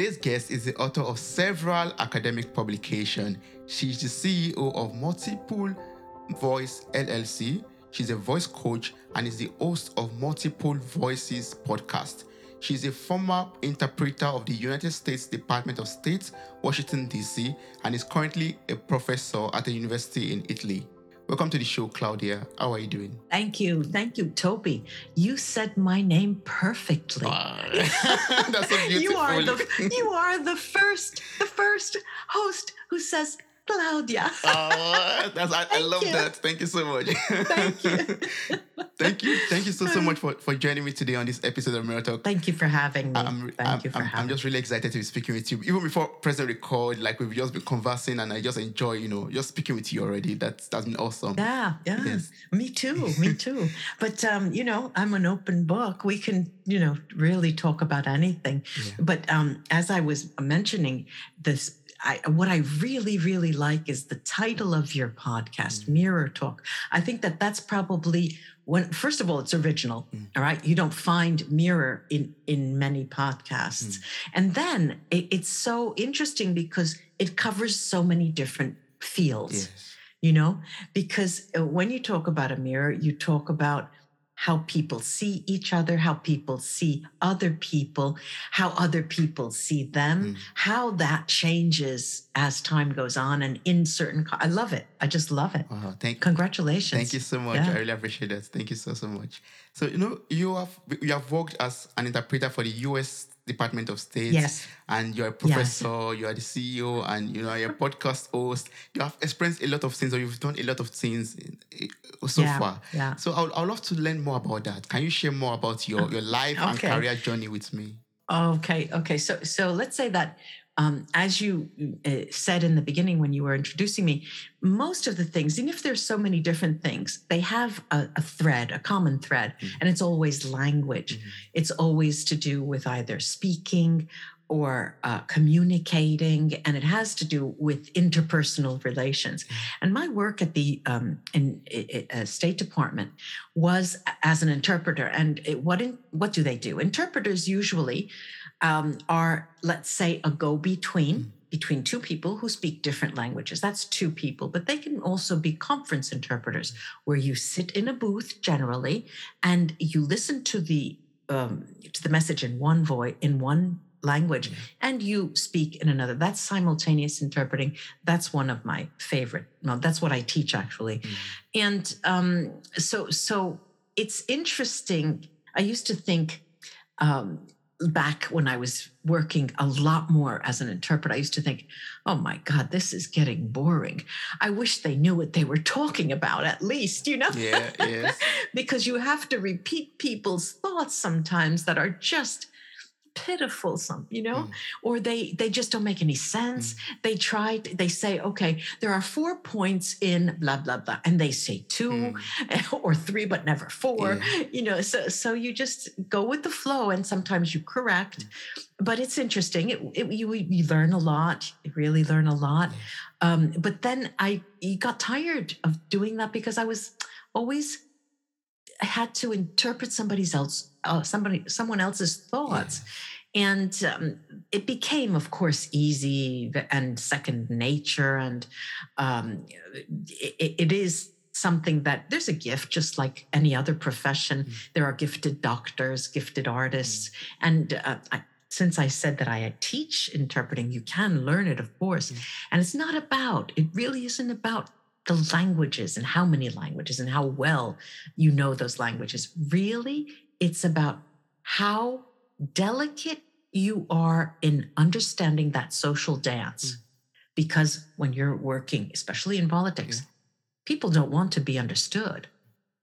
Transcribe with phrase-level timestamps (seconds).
[0.00, 3.36] Today's guest is the author of several academic publications.
[3.66, 5.76] She's the CEO of Multiple
[6.40, 7.62] Voice LLC.
[7.90, 12.24] She's a voice coach and is the host of Multiple Voices podcast.
[12.60, 16.30] She's a former interpreter of the United States Department of State,
[16.62, 17.54] Washington, D.C.,
[17.84, 20.86] and is currently a professor at a university in Italy.
[21.30, 22.44] Welcome to the show, Claudia.
[22.58, 23.16] How are you doing?
[23.30, 23.84] Thank you.
[23.84, 24.84] Thank you, Toby.
[25.14, 27.30] You said my name perfectly.
[27.72, 29.00] That's so beautiful.
[29.00, 31.98] you are the you are the first the first
[32.30, 33.38] host who says
[33.70, 34.30] Claudia.
[34.44, 36.12] oh, that's, I, I love you.
[36.12, 36.36] that.
[36.36, 37.06] Thank you so much.
[37.06, 38.18] Thank you.
[39.00, 39.38] Thank you.
[39.48, 42.02] Thank you so, so much for, for joining me today on this episode of Mirror
[42.02, 42.24] Talk.
[42.24, 43.20] Thank you for having me.
[43.20, 45.50] I'm, Thank I'm, you for I'm, having I'm just really excited to be speaking with
[45.50, 45.58] you.
[45.64, 49.30] Even before present record, like we've just been conversing and I just enjoy, you know,
[49.30, 50.34] just speaking with you already.
[50.34, 51.34] That's that's been awesome.
[51.38, 52.04] Yeah, yeah.
[52.04, 52.30] Yes.
[52.52, 53.08] Me too.
[53.18, 53.68] Me too.
[53.98, 56.04] but um, you know, I'm an open book.
[56.04, 58.62] We can, you know, really talk about anything.
[58.84, 58.92] Yeah.
[58.98, 61.06] But um, as I was mentioning,
[61.40, 65.88] this I, what I really, really like is the title of your podcast, Mm.
[65.88, 66.62] Mirror Talk.
[66.90, 70.08] I think that that's probably when, first of all, it's original.
[70.14, 70.26] Mm.
[70.36, 70.64] All right.
[70.64, 73.98] You don't find mirror in, in many podcasts.
[73.98, 74.02] Mm.
[74.34, 79.94] And then it, it's so interesting because it covers so many different fields Yes.
[80.20, 80.60] you know
[80.92, 83.88] because uh, when you talk about a mirror you talk about
[84.44, 88.16] how people see each other how people see other people
[88.58, 90.36] how other people see them Mm.
[90.54, 92.00] how that changes
[92.34, 95.66] as time goes on and in certain co- i love it i just love it
[95.70, 95.94] Wow.
[96.00, 96.20] Thank you.
[96.28, 97.56] congratulations Thank you so much.
[97.56, 97.72] Yeah.
[97.74, 98.44] I really appreciate that.
[98.54, 99.34] Thank you so so much.
[99.78, 100.72] So you know you have
[101.06, 103.10] you have worked as an interpreter for the U.S.
[103.52, 104.32] Department of State.
[104.32, 104.66] Yes.
[104.88, 106.14] And you're a professor.
[106.18, 108.70] You are the CEO, and you know you're a podcast host.
[108.94, 111.36] You have experienced a lot of things, or you've done a lot of things
[111.80, 111.86] eh,
[112.26, 112.80] so Yeah, far.
[112.92, 113.14] yeah.
[113.16, 114.88] So I would, I would love to learn more about that.
[114.88, 117.96] Can you share more about your your life and career journey with me?
[118.30, 119.18] Okay, okay.
[119.18, 120.38] So, so let's say that,
[120.80, 121.52] um, as you
[122.06, 124.16] uh, said in the beginning when you were introducing me,
[124.62, 128.22] most of the things, even if there's so many different things, they have a, a
[128.22, 129.70] thread, a common thread, Mhm.
[129.80, 131.12] and it's always language.
[131.18, 131.22] Mhm.
[131.58, 134.08] It's always to do with either speaking
[134.48, 134.72] or
[135.04, 139.44] uh, communicating, and it has to do with interpersonal relations.
[139.80, 143.10] And my work at the um, in, i- i- uh, State Department
[143.54, 143.86] was
[144.22, 145.06] as an interpreter.
[145.06, 146.72] And it, what in, what do they do?
[146.80, 148.00] Interpreters usually
[148.62, 151.30] um, are, let's say, a go-between Mm.
[151.50, 153.60] between two people who speak different languages.
[153.60, 156.72] That's two people, but they can also be conference interpreters,
[157.04, 159.04] where you sit in a booth generally
[159.42, 160.96] and you listen to the
[161.28, 164.50] um, to the message in one voice in one language
[164.80, 170.00] and you speak in another that's simultaneous interpreting that's one of my favorite no that's
[170.00, 171.16] what i teach actually Mm.
[171.66, 173.60] and um, so so
[173.96, 176.42] it's interesting i used to think
[176.98, 177.46] um,
[177.88, 181.66] back when i was working a lot more as an interpreter i used to think
[182.04, 184.02] oh my god this is getting boring
[184.40, 187.70] i wish they knew what they were talking about at least you know Yeah.
[187.78, 188.18] Yes.
[188.54, 192.46] because you have to repeat people's thoughts sometimes that are just
[193.14, 194.36] pitiful some you know?
[194.44, 194.50] Mm.
[194.82, 196.74] or they they just don't make any sense.
[197.02, 201.20] They try to- they say okay there are four points in blah blah blah and
[201.20, 202.72] they say two Mm.
[202.84, 204.42] or three but never four Yeah.
[204.52, 204.80] you know?
[204.80, 208.26] So so you just go with the flow and sometimes you correct.
[208.78, 209.70] But it's interesting.
[209.70, 211.52] It, it you, you learn a lot.
[211.64, 212.70] You really learn a lot.
[213.20, 214.40] Um, but then i
[214.78, 216.92] got tired of doing that because i was
[217.34, 217.66] always
[218.84, 222.82] had to interpret somebody's else uh, somebody someone else's thoughts.
[223.32, 224.20] And um,
[224.50, 228.46] it became of course easy and second nature and
[228.96, 229.46] um,
[230.08, 234.44] it, it is something that there's a gift just like any other profession.
[234.44, 234.68] Mm.
[234.74, 240.10] there are gifted doctors gifted artists and uh, I, since i said that i teach
[240.12, 242.10] interpreting you can learn it of course.
[242.10, 242.18] Mm.
[242.50, 244.70] and it's not about it really isn't about
[245.10, 247.76] the languages and how many languages and how well
[248.16, 249.22] you know those languages
[249.58, 249.98] really
[250.38, 250.96] it's about
[251.58, 251.80] how
[252.54, 253.20] delicate
[253.52, 256.76] you are in understanding that social dance Mm.
[257.34, 259.96] because when you're working especially in politics
[260.70, 262.22] people don't want to be understood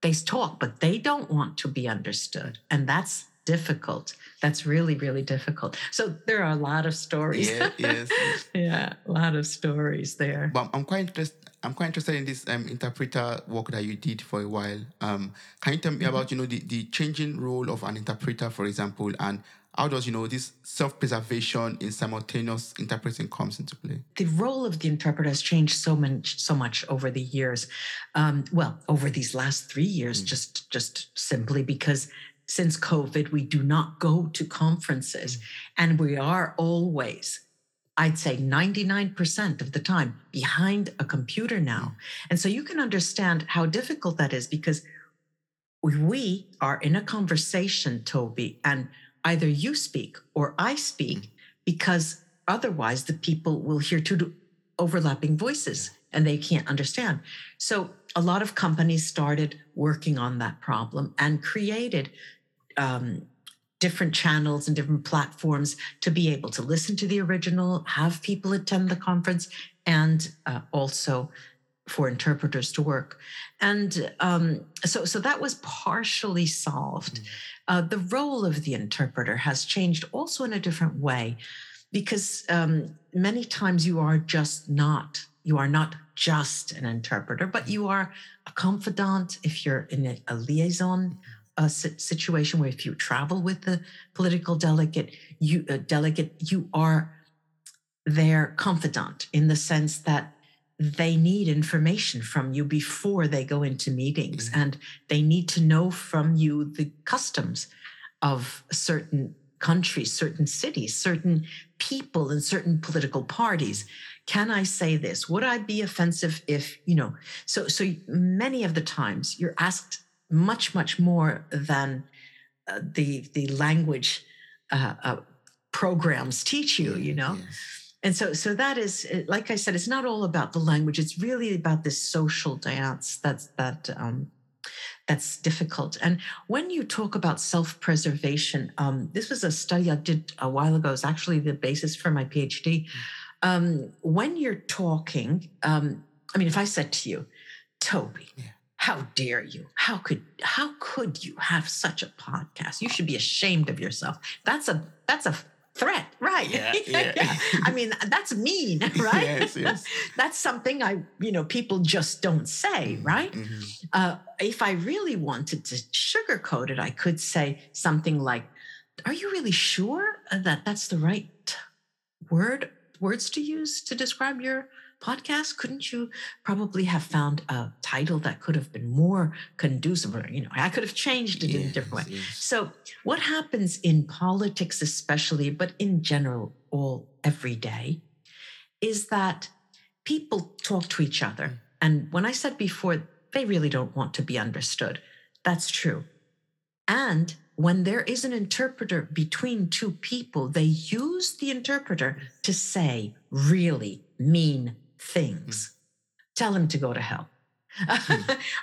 [0.02, 3.14] they talk but they don't want to be understood and that's
[3.46, 4.06] difficult
[4.42, 7.70] that's really really difficult so there are a lot of stories Yeah.
[7.78, 8.08] Yes.
[8.10, 8.44] yes.
[8.54, 11.47] yeah a lot of stories there But I'm quite interested.
[11.62, 14.80] I'm quite interested in this um, interpreter work that you did for a while.
[15.00, 16.08] Um, can you tell me Mm-hmm.
[16.14, 19.42] about you know the, the changing role of an interpreter, for example, and
[19.76, 24.00] how does you know this self-preservation in simultaneous interpreting comes into play?
[24.16, 27.68] the role of the interpreter has changed so much so much over the years
[28.14, 30.26] um, well over these last three years Mm.
[30.26, 32.08] just just simply because
[32.50, 35.42] since COVID, we do not go to conferences, Mm.
[35.76, 37.40] and we are always,
[37.98, 41.96] I'd say 99% of the time, behind a computer now.
[42.30, 44.82] And so you can understand how difficult that is because
[45.82, 48.88] we are in a conversation, Toby, and
[49.24, 51.32] either you speak or I speak
[51.64, 54.32] because otherwise the people will hear two
[54.78, 57.18] overlapping voices and they can't understand.
[57.58, 62.10] So a lot of companies started working on that problem and created
[62.76, 63.22] um,
[63.80, 68.52] different channels and different platforms to be able to listen to the original, have people
[68.52, 69.48] attend the conference,
[69.86, 71.30] and uh, also
[71.86, 73.18] for interpreters to work.
[73.60, 77.20] And um, so, so that was partially solved.
[77.20, 77.26] Mm.
[77.66, 81.36] Uh, the role of the interpreter has changed also in a different way
[81.92, 87.68] because um, many times you are just not you are not just an interpreter but
[87.68, 88.12] you are
[88.46, 91.18] a confidant if you're in a, a liaison
[91.58, 93.80] a situation where if you travel with the
[94.14, 95.10] political delegate
[95.40, 97.12] you uh, delegate you are
[98.06, 100.34] their confidant in the sense that
[100.78, 104.56] they need information from you before they go into meetings Mhm.
[104.62, 104.78] and
[105.08, 107.66] they need to know from you the customs
[108.22, 111.44] of certain countries certain cities certain
[111.78, 113.84] people and certain political parties
[114.26, 117.14] can i say this would i be offensive if you know
[117.44, 122.04] so so many of the times you're asked much much more than
[122.70, 124.24] uh, the the language
[124.70, 125.16] uh, uh,
[125.72, 127.34] programs teach you you know?
[127.38, 127.94] Yes.
[128.02, 130.98] and so so that is uh, like i said it's not all about the language.
[130.98, 134.30] It's really about this social dance that's that um
[135.08, 135.96] that's difficult.
[136.02, 140.74] And when you talk about self-preservation um this was a study i did a while
[140.76, 140.92] ago.
[140.92, 142.86] It's actually the basis for my phd
[143.42, 146.04] um when you're talking um
[146.34, 147.26] i mean if i said to you
[147.80, 148.44] toby Yeah.
[148.78, 149.66] How dare you?
[149.74, 152.80] How could how could you have such a podcast?
[152.80, 154.18] You should be ashamed of yourself.
[154.44, 154.76] That's a
[155.06, 155.34] that's a
[155.74, 156.48] threat right?
[156.50, 157.36] Yeah, yeah.
[157.64, 159.22] i mean that's mean right?
[159.22, 159.84] Yes, yes.
[160.16, 163.30] that's something i you know people just don't say Mhm, right?
[163.32, 163.62] mhm.
[163.92, 168.42] uh, if i really wanted to sugarcoat it i could say something like
[169.06, 171.56] are you really sure that that's the right
[172.28, 174.68] word words to use to describe your
[175.00, 176.10] podcast couldn't you
[176.42, 180.68] probably have found a title that could have been more conducive or you know i
[180.68, 182.36] could have changed it in a different way Yes, yes.
[182.38, 182.72] so,
[183.04, 188.00] what happens in politics, especially, but in general, all every day,
[188.80, 189.48] is that
[190.04, 191.44] people talk to each other.
[191.44, 191.58] Mm.
[191.80, 193.02] And when I said before,
[193.32, 195.00] they really don't want to be understood,
[195.44, 196.04] that's true.
[196.86, 203.14] And when there is an interpreter between two people, they use the interpreter to say
[203.30, 205.72] really mean things.
[206.34, 207.28] Tell him to go to hell.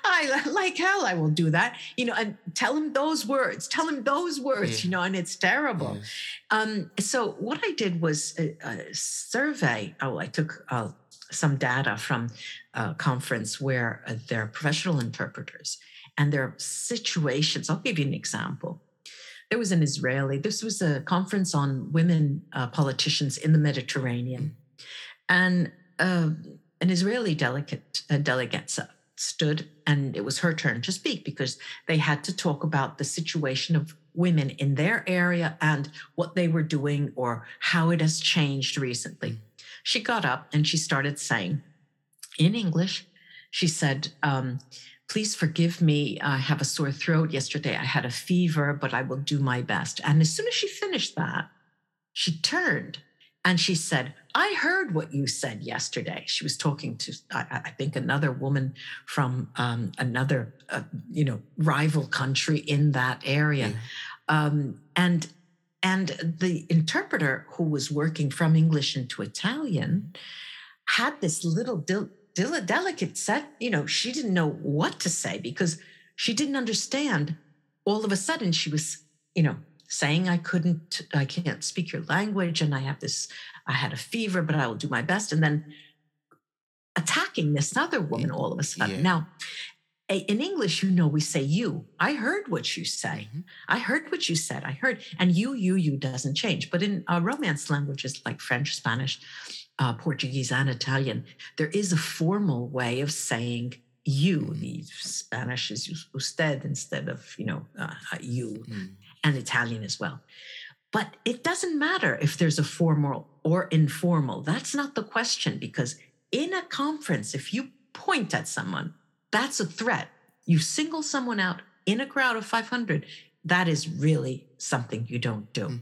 [0.03, 1.77] I like hell, I will do that.
[1.95, 4.85] You know, and tell him those words, tell him those words, Yeah.
[4.85, 5.95] you know, and it's terrible.
[5.97, 6.11] Yes.
[6.51, 9.95] Um, so what I did was a, a survey.
[10.01, 10.89] Oh, I took uh,
[11.31, 12.29] some data from
[12.73, 15.77] a conference where uh, there are professional interpreters
[16.17, 17.69] and there are situations.
[17.69, 18.81] I'll give you an example.
[19.49, 20.39] There was an Israeli.
[20.39, 24.55] This was a conference on women uh, politicians in the Mediterranean,
[25.29, 26.29] and uh,
[26.81, 28.77] an Israeli delegate uh, delegate
[29.17, 31.57] stood, and it was her turn to speak because
[31.87, 36.47] they had to talk about the situation of women in their area and what they
[36.47, 39.39] were doing or how it has changed recently.
[39.83, 41.61] She got up and she started saying
[42.37, 43.05] in English,
[43.51, 44.59] she said, um,
[45.07, 46.19] Please forgive me.
[46.19, 47.31] I have a sore throat.
[47.31, 50.01] Yesterday I had a fever, but I will do my best.
[50.03, 51.49] And as soon as she finished that,
[52.11, 52.99] she turned
[53.45, 56.23] and she said, I heard what you said yesterday.
[56.25, 58.73] She was talking to, I, I think, another woman
[59.05, 63.67] from um, another, uh, you know, rival country in that area.
[63.67, 63.75] Yeah.
[64.27, 65.27] Um, and
[65.83, 70.15] and the interpreter who was working from English into Italian
[70.85, 73.45] had this little dil- dil- delicate set.
[73.59, 75.77] You know, she didn't know what to say because
[76.15, 77.37] she didn't understand.
[77.85, 79.03] All of a sudden, she was,
[79.35, 79.57] you know,
[80.01, 83.27] saying, "I couldn't, I can't speak your language, and I have this,
[83.67, 85.55] I had a fever, but I will do my best." And then
[86.95, 88.95] attacking this other woman all of a sudden.
[88.97, 89.01] Yeah.
[89.01, 89.27] Now,
[90.07, 91.85] in English, you know, we say you.
[91.99, 93.27] I heard what you say.
[93.33, 93.43] Mhm.
[93.67, 94.63] I heard what you said.
[94.63, 96.69] I heard, and you, you, you doesn't change.
[96.69, 99.19] But in uh, Romance languages like French, Spanish,
[99.79, 101.25] uh, Portuguese, and Italian,
[101.57, 103.67] there is a formal way of saying
[104.05, 104.39] you.
[104.41, 104.59] Mhm.
[104.61, 105.81] The Spanish is
[106.13, 108.89] usted instead of you know uh, uh, you, Mm.
[109.25, 110.21] And Italian as well.
[110.93, 114.41] But it doesn't matter if there's a formal or informal.
[114.41, 115.97] That's not the question because
[116.31, 118.93] in a conference, if you point at someone,
[119.31, 120.07] that's a threat.
[120.45, 123.05] You single someone out in a crowd of 500,
[123.43, 125.67] that is really something you don't do.
[125.67, 125.81] Mm.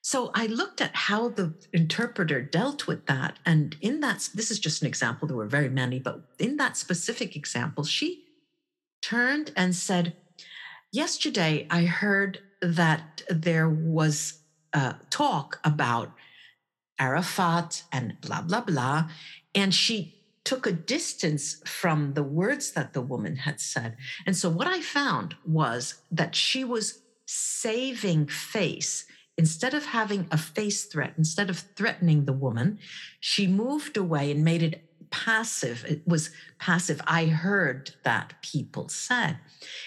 [0.00, 3.38] So I looked at how the interpreter dealt with that.
[3.44, 6.78] And in that, this is just an example, there were very many, but in that
[6.78, 8.24] specific example, she
[9.02, 10.16] turned and said,
[10.92, 14.40] Yesterday, I heard that there was
[14.72, 16.12] uh, talk about
[16.98, 19.10] Arafat and blah, blah, blah.
[19.54, 20.14] And she
[20.44, 23.96] took a distance from the words that the woman had said.
[24.26, 29.04] And so what I found was that she was saving face.
[29.36, 32.78] Instead of having a face threat, instead of threatening the woman,
[33.20, 35.84] she moved away and made it passive.
[35.88, 37.00] It was passive.
[37.06, 39.38] I heard that people said.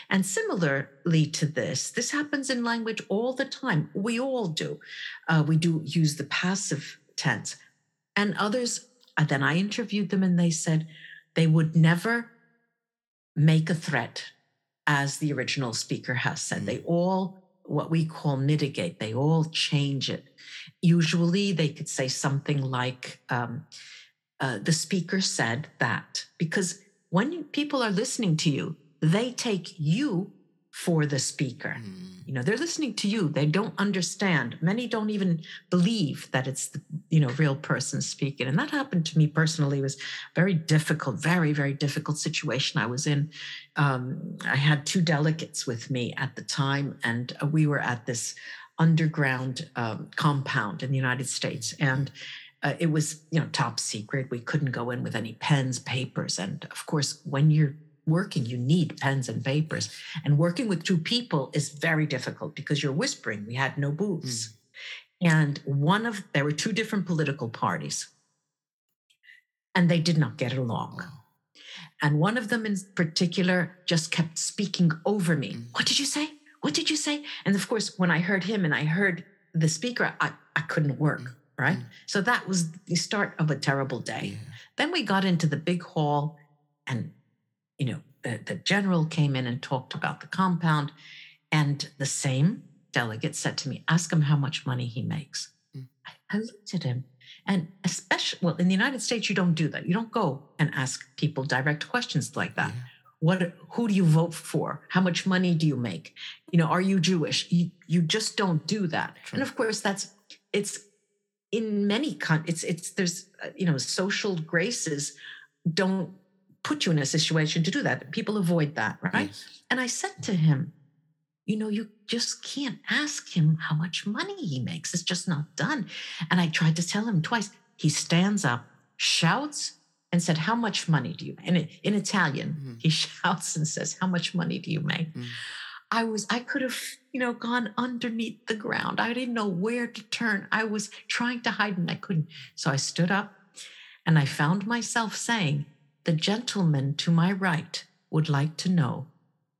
[0.10, 3.90] And similarly to this, this happens in language all the time.
[3.94, 4.80] We all do.
[5.28, 7.58] Uh, we do use the passive tense.
[8.16, 8.88] And others,
[9.18, 10.88] uh, then I interviewed them and they said
[11.34, 12.32] they would never
[13.36, 14.25] make a threat
[14.88, 16.66] as the original speaker has said.
[16.66, 20.25] They all, what we call mitigate, they all change it.
[20.82, 23.66] Usually they could say something like, um,
[24.41, 30.31] uh, the speaker said that because when people are listening to you, they take you
[30.71, 31.75] for the speaker.
[31.79, 32.25] Mm.
[32.25, 33.27] You know, they're listening to you.
[33.27, 34.57] They don't understand.
[34.62, 38.48] Many don't even believe that it's the, you know, real person speaking.
[38.48, 39.79] And that happened to me personally.
[39.79, 39.98] It was
[40.33, 43.31] very difficult, very, very difficult situation I was in.
[43.75, 48.05] Um, I had two delegates with me at the time, and uh, we were at
[48.05, 48.33] this
[48.79, 51.75] underground um, compound in the United States.
[51.79, 52.10] And
[52.63, 54.30] uh, it was, you know, top secret.
[54.30, 56.38] We couldn't go in with any pens, papers.
[56.38, 57.75] And of course, when you're
[58.06, 59.89] working, you need pens and papers.
[60.24, 63.46] And working with two people is very difficult because you're whispering.
[63.48, 64.53] We had no booths.
[65.22, 68.08] And one of, there were two different political parties,
[69.75, 71.03] and they did not get along.
[72.01, 75.53] And one of them in particular just kept speaking over me.
[75.53, 75.63] Mm.
[75.74, 76.32] What did you say?
[76.62, 77.24] What did you say?
[77.46, 81.00] And of course, when I heard him and I heard the speaker, I, I couldn't
[81.00, 81.36] work, Mm.
[81.58, 81.77] Right?
[81.77, 81.86] Mm.
[82.05, 84.34] So that was the start of a terrible day.
[84.34, 84.53] Yeah.
[84.77, 86.38] Then we got into the big hall,
[86.88, 87.12] and
[87.77, 90.91] you know, the, the general came in and talked about the compound,
[91.51, 95.88] and the same delegate said to me, "Ask him how much money he makes." Mm.
[96.05, 97.05] I, I looked at him,
[97.46, 99.86] and especially, well, in the United States, you don't do that.
[99.86, 102.70] You don't go and ask people direct questions like that.
[102.70, 102.81] Yeah.
[103.20, 103.53] What?
[103.74, 104.81] Who do you vote for?
[104.89, 106.15] How much money do you make?
[106.51, 107.51] You know, are you Jewish?
[107.51, 109.15] You you just don't do that.
[109.25, 109.38] True.
[109.38, 110.13] And of course, that's
[110.53, 110.79] it's
[111.51, 115.13] in many con it's it's there's uh, you know social graces
[115.74, 116.10] don't
[116.63, 118.12] put you in a situation to do that.
[118.12, 119.27] People avoid that right?
[119.27, 119.63] Yes.
[119.70, 120.74] and i said to him
[121.46, 124.93] you know you just can't ask him how much money he makes.
[124.93, 125.88] It's just not done.
[126.29, 127.50] And i tried to tell him twice.
[127.77, 128.62] He stands up
[128.98, 129.60] shouts
[130.12, 132.50] and said how much money do you and in, in italian.
[132.60, 132.81] Mhm.
[132.81, 135.10] he shouts and says how much money do you make?
[135.13, 135.25] Mm.
[135.91, 136.79] I was, I could have,
[137.12, 139.00] you know, gone underneath the ground.
[139.00, 140.48] I didn't know where to turn.
[140.51, 142.27] I was trying to hide and I couldn't.
[142.55, 143.33] So I stood up
[144.05, 145.65] and I found myself saying,
[146.05, 149.07] The gentleman to my right would like to know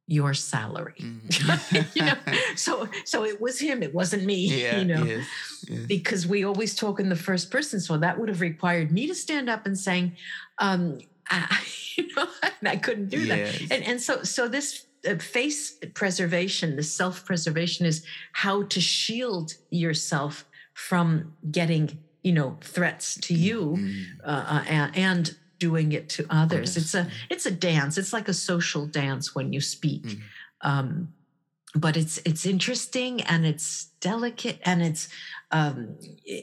[0.08, 0.96] your salary.
[1.00, 1.96] Mm.
[1.96, 2.16] you know,
[2.56, 4.78] so so it was him, it wasn't me, yeah.
[4.78, 5.04] you know.
[5.04, 5.28] Yes.
[5.68, 5.86] Yes.
[5.86, 7.80] Because we always talk in the first person.
[7.80, 10.16] So that would have required me to stand up and saying,
[10.60, 11.62] um, I,
[11.96, 12.28] you know,
[12.60, 14.86] and I couldn't do that and and so so this
[15.20, 18.04] face preservation the self-preservation is
[18.34, 21.86] how to shield yourself from getting
[22.24, 24.06] you know threats to you Mm.
[24.24, 28.28] uh, uh, and, and doing it to others it's a it's a dance it's like
[28.30, 30.20] a social dance when you speak Mm.
[30.62, 31.14] um
[31.86, 35.08] but it's it's interesting and it's delicate and it's
[35.52, 35.78] um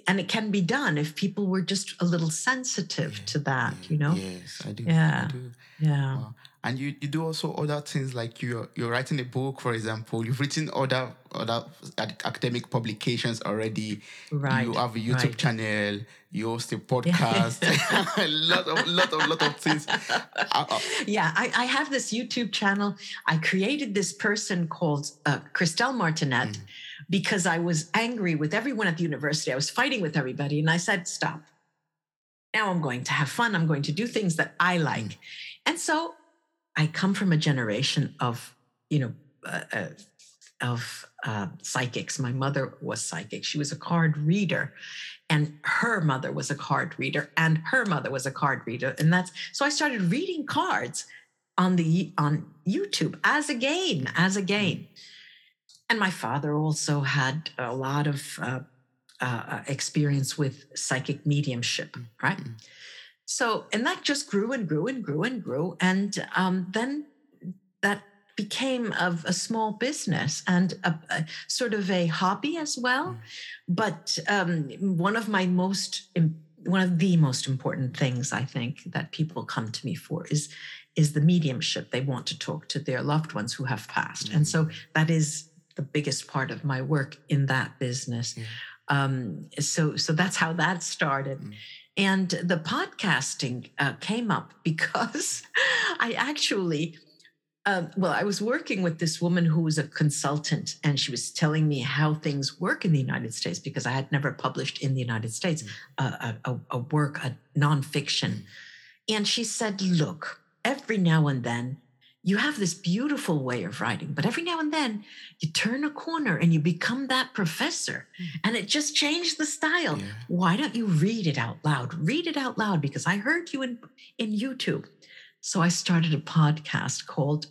[0.09, 3.75] and it can be done if people were just a little sensitive Yeah, to that
[3.83, 4.83] yeah, you know Yes, I do.
[4.85, 5.27] Yeah.
[5.29, 5.51] I do.
[5.81, 6.35] yeah Wow.
[6.65, 10.27] And you, you do also other things like you're you're writing a book, for example.
[10.27, 11.67] You've written other other
[11.99, 14.01] academic publications already.
[14.33, 15.37] right You have a YouTube right.
[15.37, 16.01] channel.
[16.33, 17.63] You host a podcast.
[17.63, 19.87] a lot of lot of lot of things.
[19.89, 20.21] Uh,
[20.53, 22.97] uh, yeah, I, I have this YouTube channel.
[23.27, 26.61] I created this person called uh, Christelle Martinet Mm.
[27.09, 29.53] because I was angry with everyone at the university.
[29.53, 31.41] I was fighting with everybody, and I said, "Stop!
[32.53, 33.55] Now I'm going to have fun.
[33.55, 35.19] I'm going to do things that I like."
[35.67, 36.15] And so,
[36.79, 38.55] I come from a generation of,
[38.89, 39.13] you know,
[39.45, 39.87] uh, uh,
[40.61, 42.19] of uh, psychics.
[42.21, 43.45] My mother was psychic.
[43.45, 44.73] She was a card reader,
[45.29, 49.13] and her mother was a card reader, and her mother was a card reader, and
[49.13, 51.07] that's so I started reading cards
[51.57, 54.87] on the on YouTube as a game, as a game.
[55.91, 58.61] And my father also had a lot of uh,
[59.21, 62.39] uh, experience with psychic mediumship, right?
[62.39, 62.55] Mm.
[63.31, 65.77] So, and that just grew and grew and grew and grew.
[65.83, 67.05] And um, then
[67.83, 68.03] that
[68.37, 73.09] became of a small business and a, a sort of a hobby as well.
[73.09, 73.19] Mm.
[73.69, 76.09] But um, one of my most
[76.65, 80.49] one of the most important things I think that people come to me for is
[80.97, 81.91] is the mediumship.
[81.91, 85.51] They want to talk to their loved ones who have passed, and so that is
[85.77, 88.39] the biggest part of my work in that business.
[88.39, 88.45] Yeah.
[88.89, 91.43] Um, so so that's how that started.
[91.99, 92.05] Mm.
[92.05, 95.43] And the podcasting uh, came up because
[95.99, 96.99] I actually,
[97.67, 101.31] um, well, I was working with this woman who was a consultant, and she was
[101.31, 104.95] telling me how things work in the United States because I had never published in
[104.95, 105.65] the United States
[105.99, 108.43] uh, a, a, a work, a nonfiction.
[109.09, 111.79] And she said, Look, every now and then
[112.23, 115.05] you have this beautiful way of writing, but every now and then
[115.41, 118.07] you turn a corner and you become that professor,
[118.45, 120.05] and it just changed the style Yeah.
[120.29, 121.95] why don't you read it out loud?
[121.95, 123.79] Read it out loud because I heard you in,
[124.19, 124.87] in YouTube.
[125.41, 127.47] So I started a podcast called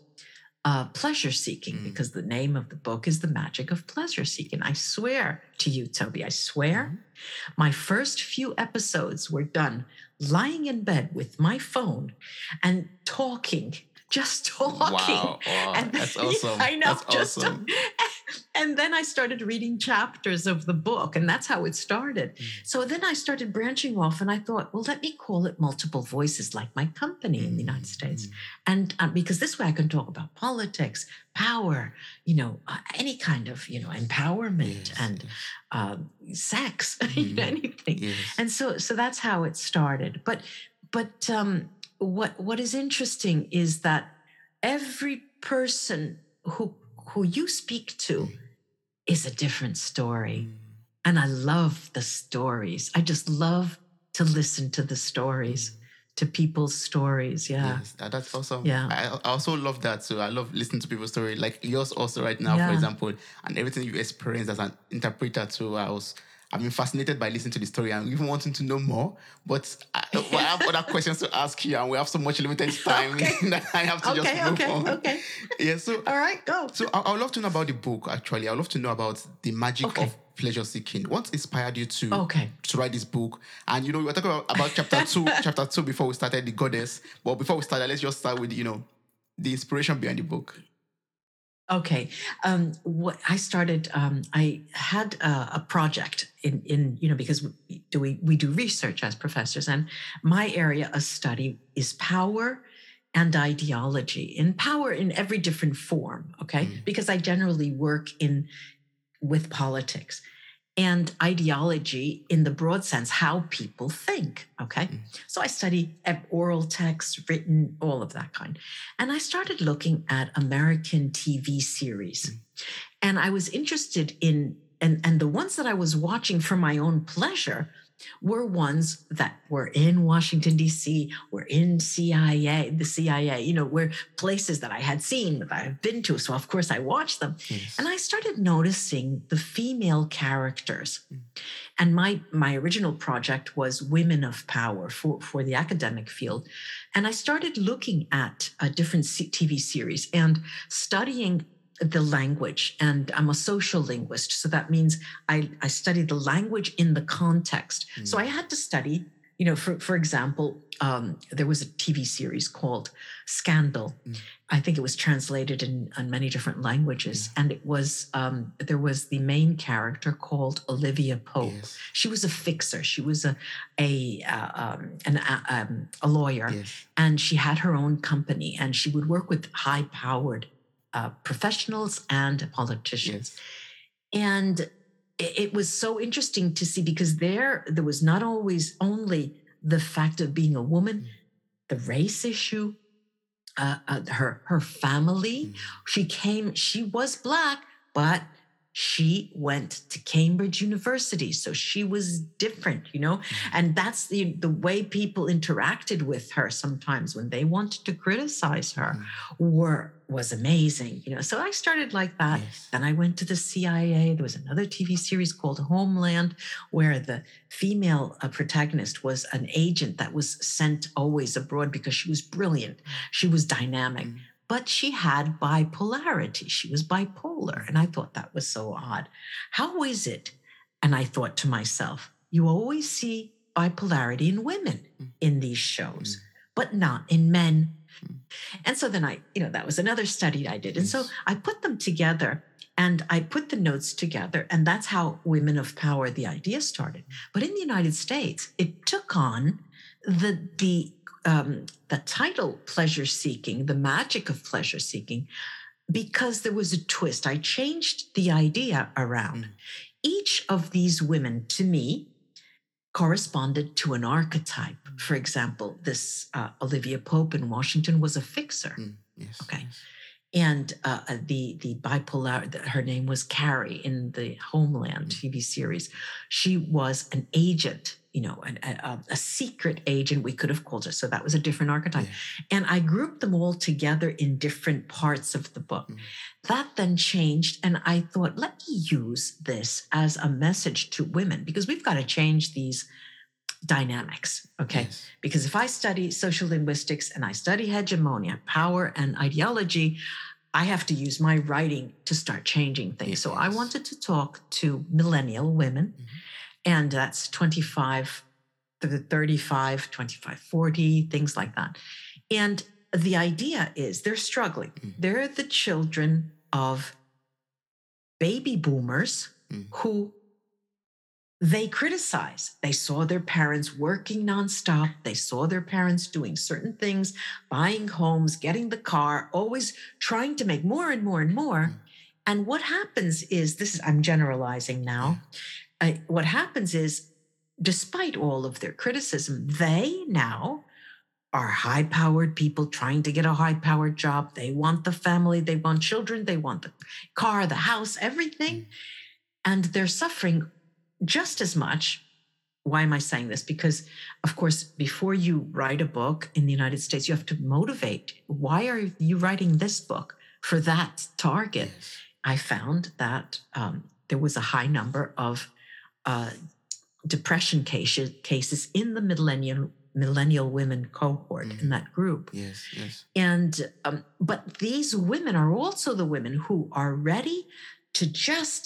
[0.66, 1.84] uh, Pleasure Seeking Mm.
[1.86, 4.62] because the name of the book is The Magic of Pleasure Seeking.
[4.62, 7.54] I swear to you, Toby, I swear, Mm-hmm.
[7.58, 9.86] my first few episodes were done
[10.20, 12.14] lying in bed with my phone
[12.62, 13.74] and talking,
[14.10, 14.80] just talking.
[15.16, 16.62] Wow, wow, And that's then- awesome.
[16.62, 17.66] I know, That's just awesome.
[18.56, 22.36] and then I started reading chapters of the book, and that's how it started.
[22.36, 22.44] Mm.
[22.64, 26.02] So then I started branching off, and I thought, well, let me call it multiple
[26.02, 28.32] voices, like my company in the United States, Mm.
[28.68, 31.94] and um, because this way I can talk about politics, power,
[32.26, 35.26] you know, uh, any kind of you know empowerment Yes, and
[35.72, 37.40] um, sex, Mhm.
[37.40, 37.98] anything.
[38.00, 38.16] yes.
[38.38, 40.22] And so so that's how it started.
[40.26, 40.42] But
[40.92, 44.10] but um, what what is interesting is that
[44.62, 46.75] every person who
[47.10, 48.38] who you speak to Mm.
[49.08, 50.39] is a different story.
[50.48, 50.54] Mm.
[51.06, 52.92] And I love the stories.
[52.94, 53.80] I just love
[54.13, 55.72] to listen to the stories,
[56.18, 57.50] to people's stories.
[57.50, 57.77] Yeah.
[57.80, 58.66] Yes, that's awesome.
[58.66, 58.88] Yeah.
[58.92, 60.04] I, I also love that.
[60.04, 62.68] So I love listening to people's story, like yours also right now, Yeah.
[62.68, 63.13] for example,
[63.46, 65.78] and everything you experienced as an interpreter too.
[65.78, 66.15] I was,
[66.54, 69.18] I've been fascinated by listening to the story and even wanting to know more.
[69.46, 72.72] But I, I have other questions to ask you, and we have so much limited
[72.86, 73.34] time Okay.
[73.50, 74.88] that I have to Okay, just move okay, on.
[74.90, 75.20] okay.
[75.60, 75.76] Yeah.
[75.78, 76.68] So, All right, go.
[76.72, 78.08] so I, I would love to know about the book.
[78.10, 81.04] Actually, I would love to know about the magic of pleasure seeking.
[81.10, 82.14] What inspired you to?
[82.14, 82.50] Okay.
[82.64, 83.42] to write this book.
[83.68, 86.46] And you know, we were talking about, about chapter two, chapter two before we started
[86.46, 87.02] the goddess.
[87.26, 88.84] But before we started, let's just start with you know
[89.38, 90.58] the inspiration behind the book.
[91.69, 92.08] Okay.
[92.43, 97.43] Um, what I started, um, I had a, a project in, in, you know, because
[97.43, 99.88] we do we, we do research as professors, and
[100.23, 102.62] my area of study is power
[103.13, 106.34] and ideology, and power in every different form.
[106.41, 106.86] Okay, Mm.
[106.86, 108.47] because I generally work in
[109.21, 110.21] with politics
[110.78, 114.48] and ideology in the broad sense, how people think.
[114.62, 115.00] Okay, Mm.
[115.26, 115.96] so I study
[116.30, 118.60] oral texts, written, all of that kind.
[119.00, 122.30] And I started looking at American TV series.
[122.30, 122.38] Mm.
[123.02, 126.78] And I was interested in, and, and the ones that I was watching for my
[126.78, 127.70] own pleasure
[128.22, 133.92] were ones that were in Washington, D.C., were in CIA, the CIA, you know, were
[134.18, 136.18] places that I had seen, that I've been to.
[136.18, 137.38] So, of course, I watched them.
[137.48, 137.76] Yes.
[137.78, 141.02] And I started noticing the female characters.
[141.12, 141.20] Mm.
[141.80, 146.48] And my my original project was women of power for, for the academic field.
[146.96, 151.46] And I started looking at a different TV series and studying
[151.80, 152.76] the language.
[152.80, 154.32] And I'm a social linguist.
[154.32, 154.98] So that means
[155.30, 157.88] I, I study the language in the context.
[158.04, 159.06] So I had to study,
[159.38, 162.90] you know, for, for example, um, there was a TV series called
[163.26, 163.94] Scandal.
[164.08, 164.18] Mm.
[164.50, 167.30] I think it was translated in, in many different languages.
[167.36, 171.52] And it was, um, there was the main character called Olivia Pope.
[171.54, 171.78] yes.
[171.94, 172.84] She was a fixer.
[172.84, 173.36] She was a,
[173.80, 176.88] a, uh, um, an, uh, um, a lawyer Yes.
[176.96, 180.48] and she had her own company and she would work with high powered
[180.93, 183.39] uh, professionals and politicians Yes.
[184.13, 184.60] and
[185.19, 189.80] it, it was so interesting to see because there there was not always only the
[189.80, 191.08] fact of being a woman Mm.
[191.69, 192.76] the race issue
[193.58, 195.56] uh, uh, her her family Mm.
[195.88, 197.60] she came she was black
[197.93, 198.21] but
[198.80, 202.06] she went to cambridge university so she was
[202.46, 203.20] different you know
[203.58, 208.70] and that's the the way people interacted with her sometimes when they wanted to criticize
[208.80, 209.04] her Mm.
[209.58, 209.82] were
[210.18, 212.68] was amazing you know so i started like that Yes.
[212.74, 214.04] then I went to the CIA.
[214.16, 216.32] There was another TV series called Homeland,
[216.78, 217.18] where the
[217.62, 222.78] female uh, protagonist was an agent that was sent always abroad because she was brilliant.
[223.20, 224.18] She was dynamic, Mm.
[224.48, 226.50] But she had bipolarity.
[226.50, 227.68] She was bipolar.
[227.68, 229.10] And I thought that was so odd.
[229.52, 230.32] How is it?
[230.82, 235.08] And I thought to myself, you always see bipolarity in women Mm.
[235.20, 236.22] in these shows, Mm.
[236.56, 237.74] but not in men.
[238.64, 240.78] And so then I, you know, that was another study I did.
[240.78, 242.44] And so I put them together
[242.78, 244.46] and I put the notes together.
[244.52, 247.06] And that's how Women of Power, the idea started.
[247.34, 249.64] But in the United States, it took on
[250.04, 250.94] the, the,
[251.25, 255.27] um, the title pleasure seeking, the magic of pleasure seeking,
[255.91, 257.25] because there was a twist.
[257.27, 259.45] I changed the idea around.
[259.45, 259.49] Mm.
[260.03, 262.08] Each of these women, to me,
[262.93, 264.75] corresponded to an archetype.
[264.97, 269.39] For example, this uh, Olivia Pope in Washington was a fixer, Mm, yes.
[269.43, 269.63] Okay.
[269.65, 269.80] yes.
[270.34, 272.53] and uh, uh, the the bipolar.
[272.56, 275.32] Her name was Carrie in the Homeland Mm.
[275.32, 275.89] TV series.
[276.30, 280.19] She was an agent, you know, an, a, a- secret agent.
[280.30, 280.93] We could have called it.
[281.01, 282.08] So that was a different archetype.
[282.08, 282.56] Yeah.
[282.56, 285.88] And I grouped them all together in different parts of the book.
[285.89, 285.97] Mm.
[286.51, 287.53] That then changed.
[287.65, 291.95] And I thought, let me use this as a message to women because we've got
[292.01, 292.80] to change these
[293.65, 294.47] dynamics.
[294.63, 294.84] Okay.
[294.89, 295.06] Yes.
[295.21, 299.97] Because if I study social linguistics and I study hegemonia, power, and ideology,
[300.53, 303.19] I have to use my writing to start changing things.
[303.21, 306.06] So I wanted to talk to millennial women, Mhm.
[306.67, 308.23] And that's 25
[308.82, 311.77] to 35, 25, 40, things like that.
[312.30, 312.63] And
[312.95, 314.71] the idea is they're struggling.
[314.71, 314.93] Mhm.
[314.99, 316.95] They're the children of
[318.19, 319.67] baby boomers Mm.
[319.71, 320.13] who
[321.39, 322.56] they criticize.
[322.63, 324.95] They saw their parents working nonstop.
[325.03, 327.13] They saw their parents doing certain things,
[327.49, 331.63] buying homes, getting the car, always trying to make more and more and more.
[331.69, 331.80] Mm.
[332.25, 335.21] And what happens is this is, I'm generalizing now.
[335.80, 337.10] Uh, what happens is,
[337.62, 340.66] despite all of their criticism, they now
[341.34, 344.34] are high powered people trying to get a high powered job.
[344.34, 346.72] They want the family, they want children, they want the
[347.16, 348.68] car, the house, everything.
[349.44, 350.50] And they're suffering
[351.04, 352.04] just as much.
[352.63, 353.44] Why am I saying this?
[353.44, 353.88] Because,
[354.24, 358.13] of course, before you write a book in the United States, you have to motivate.
[358.28, 361.72] Why are you writing this book for that target?
[361.76, 361.98] Yes.
[362.24, 365.50] I found that um, there was a high number of
[366.08, 366.32] uh,
[367.06, 371.70] depression cases, cases in the millennial millennial women cohort in Mhm.
[371.70, 372.30] that group.
[372.32, 372.58] Yes.
[372.80, 373.06] Yes.
[373.15, 373.52] And
[373.84, 377.48] um, but these women are also the women who are ready
[377.96, 378.62] to just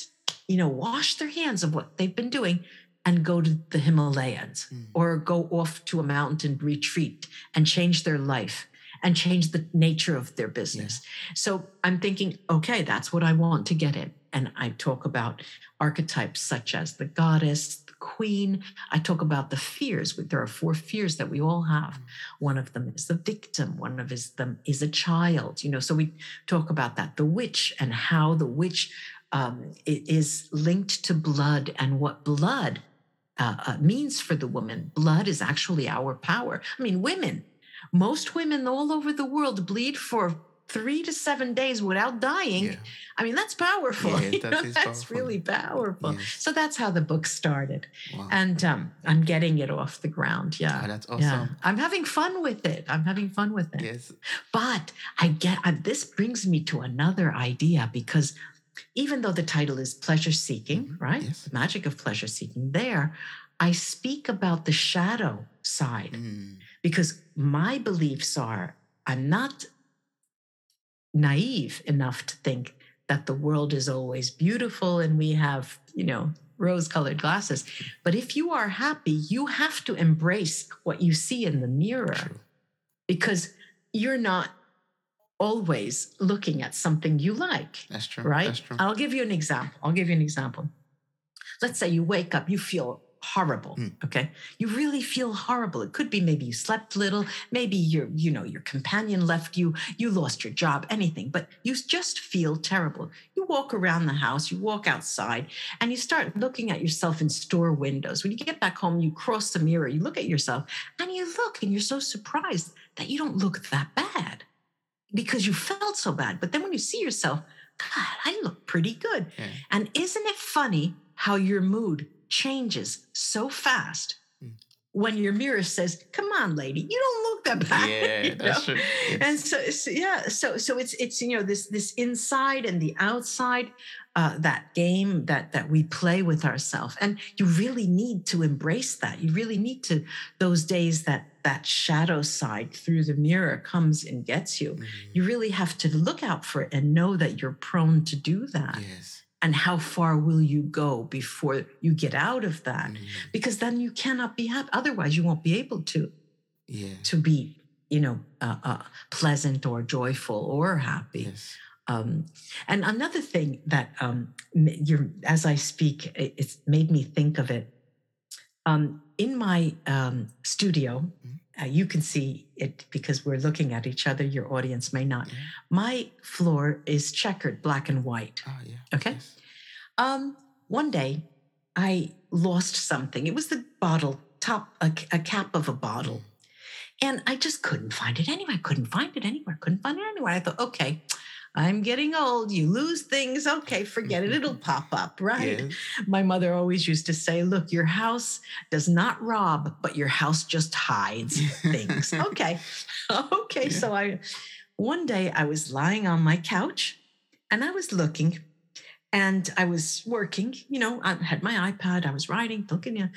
[0.50, 2.58] you know wash their hands of what they've been doing
[3.06, 4.88] and go to the Himalayas Mm.
[4.94, 8.68] or go off to a mountain retreat and change their life
[9.02, 11.02] and change the nature of their business.
[11.34, 11.50] So
[11.86, 14.12] I'm thinking, okay, that's what I want to get in.
[14.34, 15.42] And I talk about
[15.80, 18.64] archetypes such as the goddess, the queen.
[18.92, 20.16] I talk about the fears.
[20.16, 22.00] There are four fears that we all have.
[22.40, 23.78] One of them is the victim.
[23.78, 25.64] One of them is a child.
[25.64, 26.14] You know, so we
[26.48, 27.18] talk about that.
[27.18, 28.92] The witch and how the witch
[29.32, 32.82] um, is linked to blood and what blood
[33.38, 34.92] uh, uh, means for the woman.
[34.94, 36.62] Blood is actually our power.
[36.78, 37.46] I mean, women.
[37.92, 40.36] Most women all over the world bleed for
[40.74, 42.66] three to seven days without dying.
[42.66, 42.76] Yeah.
[43.18, 44.12] I mean, that's powerful.
[44.22, 45.18] Yeah, that know, that's powerful.
[45.18, 46.14] really powerful.
[46.14, 46.36] Yes.
[46.40, 47.88] So that's how the book started.
[48.16, 48.28] Wow.
[48.32, 50.60] And um, I'm getting it off the ground.
[50.60, 50.80] Yeah.
[50.84, 51.48] Ah, that's Yeah.
[51.64, 52.86] I'm having fun with it.
[52.88, 53.82] I'm having fun with it.
[53.82, 54.14] Yes.
[54.52, 58.34] But I get I, this brings me to another idea because
[58.96, 61.02] even though the title is pleasure seeking, Mhm.
[61.02, 61.24] right?
[61.24, 61.44] Yes.
[61.46, 63.14] The magic of pleasure seeking, there
[63.60, 66.58] I speak about the shadow side Mm.
[66.82, 68.66] because my beliefs are
[69.06, 69.66] I'm not
[71.14, 72.76] naive enough to think
[73.08, 77.66] that the world is always beautiful and we have, you know, rose colored glasses.
[78.04, 82.14] But if you are happy, you have to embrace what you see in the mirror
[82.14, 82.40] True.
[83.08, 83.54] because
[83.92, 84.50] you're not
[85.40, 88.24] always looking at something you like, That's true.
[88.24, 88.46] right?
[88.46, 88.78] That's true.
[88.80, 89.78] I'll give you an example.
[89.84, 90.70] I'll give you an example.
[91.62, 93.88] Let's say you wake up, you feel horrible, Hmm.
[94.04, 94.32] okay?
[94.58, 95.82] You really feel horrible.
[95.82, 99.74] It could be maybe you slept little, maybe your you know, your companion left you,
[99.98, 103.12] you lost your job, anything, but you just feel terrible.
[103.36, 105.48] You walk around the house, you walk outside,
[105.80, 108.24] and you start looking at yourself in store windows.
[108.24, 110.66] When you get back home, you cross the mirror, you look at yourself,
[111.00, 114.44] and you look and you're so surprised that you don't look that bad
[115.14, 116.40] because you felt so bad.
[116.40, 117.42] But then when you see yourself,
[117.78, 119.28] God, I look pretty good.
[119.38, 119.48] Yeah.
[119.70, 124.54] And isn't it funny how your mood changes so fast Mm.
[124.94, 128.68] when your mirror says, "Come on, lady, you don't look that bad." Yeah, you that's
[128.68, 128.74] know?
[128.76, 128.84] true.
[129.26, 132.96] And so, so yeah, so so it's it's you know this this inside and the
[133.00, 133.68] outside,
[134.16, 138.96] uh, that game that that we play with ourselves, and you really need to embrace
[139.04, 139.16] that.
[139.24, 139.96] You really need to
[140.40, 144.72] those days that that shadow side through the mirror comes and gets you.
[144.74, 144.86] Mm.
[145.14, 148.48] You really have to look out for it and know that you're prone to do
[148.58, 148.78] that.
[148.82, 149.21] Yes.
[149.42, 152.92] And how far will you go before you get out of that?
[152.92, 152.98] Mm.
[153.32, 154.70] Because then you cannot be happy.
[154.72, 156.12] Otherwise, you won't be able to
[156.68, 156.96] Yeah.
[157.04, 158.78] to be you know, uh, uh,
[159.12, 161.24] pleasant or joyful or happy.
[161.24, 161.58] Yes.
[161.88, 162.26] Um,
[162.68, 167.52] and another thing that um, you're, as I speak, it, it's made me think of
[167.52, 167.68] it.
[168.66, 171.12] Um, in my um, studio,
[171.62, 174.24] uh, you can see it because we're looking at each other.
[174.24, 175.28] Your audience may not.
[175.28, 175.40] Yeah.
[175.70, 178.42] My floor is checkered, black and white.
[178.48, 178.76] Ah, yeah.
[178.94, 179.12] Okay.
[179.12, 179.36] Yes.
[179.98, 181.24] Um, one day,
[181.76, 183.28] I lost something.
[183.28, 186.22] It was the bottle top, a, a cap of a bottle,
[187.02, 188.60] and I just couldn't find it anywhere.
[188.64, 189.58] Couldn't find it anywhere.
[189.60, 190.34] Couldn't find it anywhere.
[190.34, 191.02] I thought, okay,
[191.54, 192.52] I'm getting old.
[192.52, 193.46] You lose things.
[193.46, 194.32] Okay, forget it.
[194.32, 195.64] It'll pop up, right?
[196.08, 200.46] My mother always used to say, look, your house does not rob, but your house
[200.46, 202.14] just hides things.
[202.14, 202.60] okay.
[203.34, 203.64] Okay.
[203.66, 203.70] Yeah.
[203.78, 204.20] So I,
[204.78, 206.98] one day I was lying on my couch
[207.50, 208.40] and I was looking
[209.12, 213.10] and I was working, you know, I had my iPad, I was writing, looking,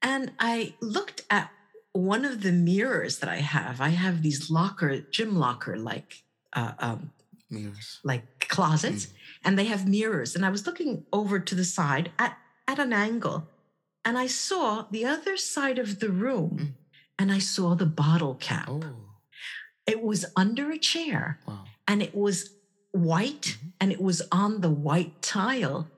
[0.00, 1.50] and I looked at
[1.92, 3.82] one of the mirrors that I have.
[3.82, 6.22] I have these locker, gym locker like,
[6.54, 7.10] uh, um,
[7.54, 8.00] Mirrors.
[8.04, 9.08] like closets.
[9.44, 10.34] And they have mirrors.
[10.34, 12.36] And i was looking over to the side at,
[12.66, 13.48] at an angle.
[14.04, 16.50] And i saw the other side of the room.
[16.60, 16.72] Mm.
[17.18, 18.68] and i saw the bottle cap.
[18.68, 18.82] Oh,
[19.86, 21.38] it was under a chair.
[21.46, 21.64] Wow.
[21.86, 22.50] and it was
[22.92, 23.58] white.
[23.58, 23.72] Mhm.
[23.80, 25.88] and it was on the white tile.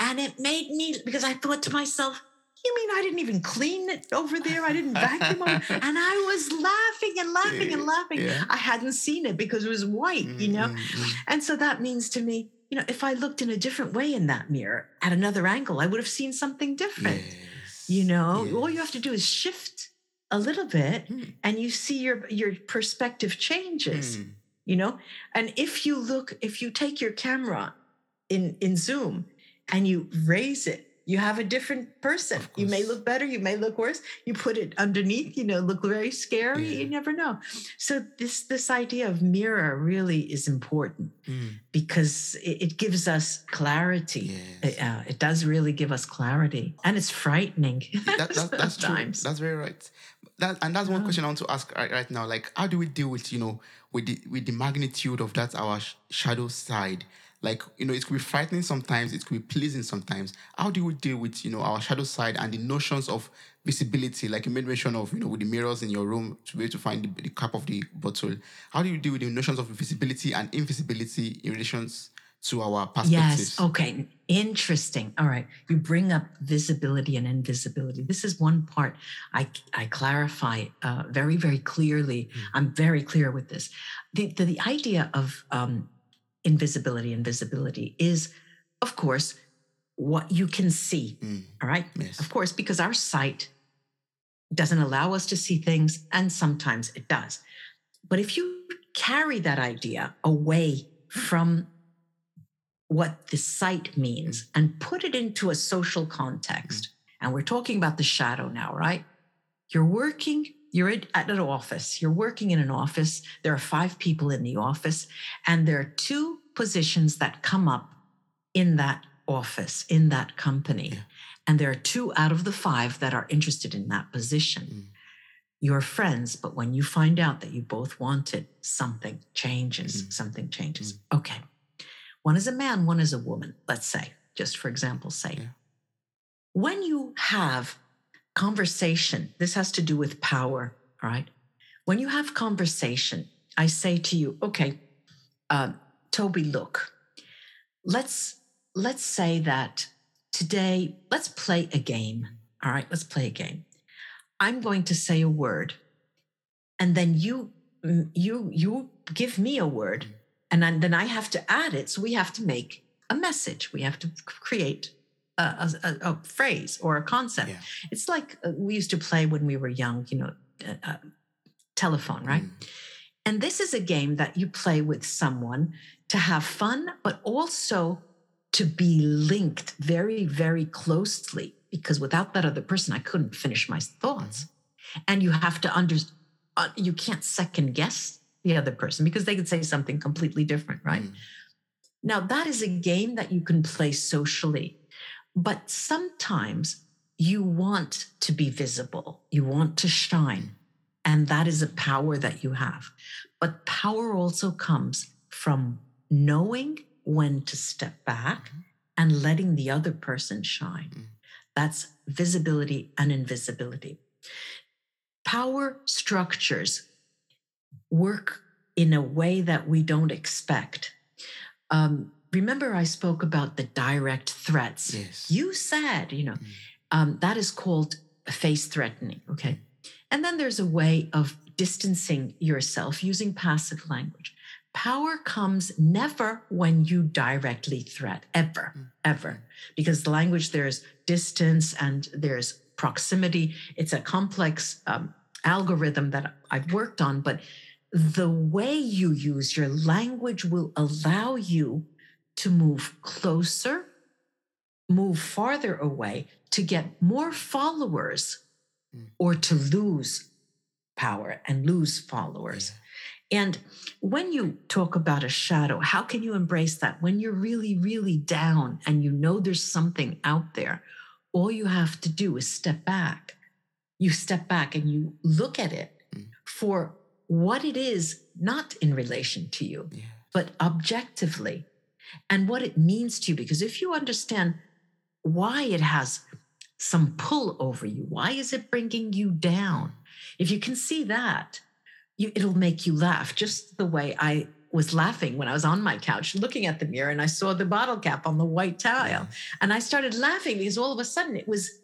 [0.00, 2.22] And it made me because i thought to myself
[2.64, 4.64] you mean I didn't even clean it over there?
[4.64, 8.20] I didn't vacuum over And I was laughing and laughing and laughing.
[8.22, 8.44] Yeah.
[8.48, 10.68] I hadn't seen it because it was white, you know?
[10.68, 11.12] Mm, mm, mm.
[11.26, 14.12] And so that means to me, you know, if I looked in a different way
[14.14, 17.22] in that mirror at another angle, I would have seen something different.
[17.22, 17.84] Yes.
[17.88, 19.90] You know, all you have to do is shift
[20.30, 24.30] a little bit Mm, and you see your your perspective changes, mm.
[24.64, 24.98] you know?
[25.34, 27.74] And if you look, if you take your camera
[28.28, 29.26] in in Zoom
[29.68, 32.40] and you raise it, you have a different person.
[32.56, 34.00] You may look better, you may look worse.
[34.24, 36.64] You put it underneath, you know, look very scary.
[36.66, 36.78] Yeah.
[36.80, 37.38] You never know.
[37.76, 43.44] So this this idea of mirror really is important Mm, because it, it gives us
[43.50, 44.20] clarity.
[44.36, 44.74] Yes.
[44.76, 47.82] It, uh, it does really give us clarity, and it's frightening.
[48.18, 48.94] that, that, that's true.
[49.24, 49.90] That's very right.
[50.38, 51.04] That and that's one Yeah.
[51.06, 52.26] question I want to ask right, right now.
[52.26, 53.60] Like, how do we deal with you know
[53.92, 57.04] with the with the magnitude of that our sh- shadow side?
[57.44, 59.12] Like, you know, it could be frightening sometimes.
[59.12, 60.32] It could be pleasing sometimes.
[60.56, 63.30] How do we deal with you know our shadow side and the notions of
[63.66, 64.28] visibility?
[64.28, 66.64] Like you made mention of you know with the mirrors in your room to be
[66.64, 68.34] able to find the, the cap of the bottle.
[68.70, 72.10] How do you deal with the notions of visibility and invisibility in relations
[72.44, 73.58] to our perspectives?
[73.58, 73.60] Yes.
[73.60, 74.08] Okay.
[74.26, 75.12] Interesting.
[75.18, 75.46] All right.
[75.68, 78.02] You bring up visibility and invisibility.
[78.02, 78.96] This is one part
[79.34, 82.30] I I clarify uh, very very clearly.
[82.32, 82.40] Mm.
[82.54, 83.68] I'm very clear with this.
[84.14, 85.90] The the, the idea of um,
[86.44, 88.32] invisibility and visibility is,
[88.82, 89.34] of course,
[89.96, 91.18] what you can see.
[91.22, 91.86] Mm, All right.
[91.98, 92.18] yes.
[92.20, 93.48] Of course, because our sight
[94.52, 97.40] doesn't allow us to see things, and sometimes it does.
[98.08, 98.62] But if you
[98.94, 101.68] carry that idea away from
[102.88, 107.96] what the sight means and put it into a social context, and we're talking about
[107.96, 109.04] the shadow now, right?
[109.72, 113.22] You're working, you're at at an office, you're working in an office.
[113.44, 115.06] There are five people in the office,
[115.46, 117.94] and there are two positions that come up
[118.54, 120.88] in that office, in that company.
[120.88, 120.98] Yeah.
[121.46, 124.64] And there are two out of the five that are interested in that position.
[124.64, 124.84] Mm.
[125.60, 130.02] You're friends, but when you find out that you both want it, something changes.
[130.02, 130.12] Mhm.
[130.12, 130.98] Something changes.
[131.12, 131.40] Okay.
[132.22, 135.38] One is a man, one is a woman, let's say, just for example's sake.
[135.38, 135.54] Yeah.
[136.52, 137.78] When you have
[138.34, 141.28] conversation, this has to do with power, all right?
[141.84, 144.78] When you have conversation, I say to you, okay,
[145.50, 145.72] uh,
[146.10, 146.92] Toby, look,
[147.84, 148.36] let's
[148.74, 149.86] let's say that
[150.32, 152.28] today, let's play a game.
[152.64, 153.64] All right, let's play a game.
[154.40, 155.74] I'm going to say a word,
[156.78, 157.52] and then you
[158.14, 160.06] you you give me a word,
[160.50, 161.90] and then I have to add it.
[161.90, 163.72] So we have to make a message.
[163.72, 164.90] We have to create
[165.38, 167.48] a, a, a- phrase or a concept.
[167.50, 167.60] Yeah.
[167.90, 170.06] It's like uh, we used to play when we were young.
[170.08, 170.32] You know,
[170.68, 170.96] uh, uh,
[171.76, 172.44] telephone, right?
[172.44, 172.68] Mm,
[173.26, 175.72] And this is a game that you play with someone
[176.08, 177.98] to have fun, but also
[178.52, 181.54] to be linked very, very closely.
[181.70, 184.46] Because without that other person, I couldn't finish my thoughts.
[185.08, 185.96] And you have to under,
[186.56, 190.82] uh, you can't second guess the other person because they could say something completely different,
[190.84, 191.02] right?
[191.02, 191.14] mm,
[192.04, 194.78] Now, that is a game that you can play socially,
[195.34, 196.82] but sometimes
[197.18, 200.56] you want to be visible, you want to shine,
[201.04, 202.90] and that is a power that you have.
[203.40, 208.64] But power also comes from knowing when to step back Mhm.
[208.96, 210.90] and letting the other person shine.
[210.94, 211.06] Mm.
[211.54, 213.98] That's visibility and invisibility.
[215.24, 216.82] Power structures
[217.90, 218.42] work
[218.76, 220.92] in a way that we don't expect.
[221.70, 224.92] Um, remember, I spoke about the direct threats.
[224.94, 225.30] Yes.
[225.30, 226.46] You said, you know, Mm.
[226.90, 227.96] um, that is called
[228.28, 229.20] face threatening.
[229.30, 229.60] Okay.
[230.10, 234.34] And then there's a way of distancing yourself using passive language.
[234.72, 238.86] Power comes never when you directly threat, ever, Mm.
[239.04, 239.42] ever,
[239.76, 243.54] because the language there's distance and there's proximity.
[243.76, 247.40] It's a complex um, algorithm that I've worked on, but
[247.92, 251.86] the way you use your language will allow you
[252.36, 253.86] to move closer,
[254.88, 258.38] move farther away, to get more followers,
[258.94, 259.06] Mm.
[259.18, 260.28] or to lose
[260.96, 262.72] power and lose followers.
[263.30, 263.58] And
[264.00, 267.02] when you talk about a shadow, how can you embrace that?
[267.02, 270.84] When you're really, really down and you know there's something out there,
[271.32, 273.34] all you have to do is step back.
[273.98, 276.28] You step back and you look at it Mm.
[276.44, 276.94] for
[277.26, 280.04] what it is, not in relation to you, Yeah.
[280.32, 281.66] but objectively,
[282.28, 283.36] and what it means to you.
[283.36, 284.54] Because if you understand
[285.22, 286.20] why it has
[286.78, 289.92] some pull over you, why is it bringing you down?
[290.38, 291.60] If you can see that,
[292.16, 295.82] you, it'll make you laugh, just the way I was laughing when I was on
[295.82, 298.80] my couch looking at the mirror and I saw the bottle cap on the white
[298.80, 299.28] tile.
[299.60, 301.78] And I started laughing because all of a sudden it was,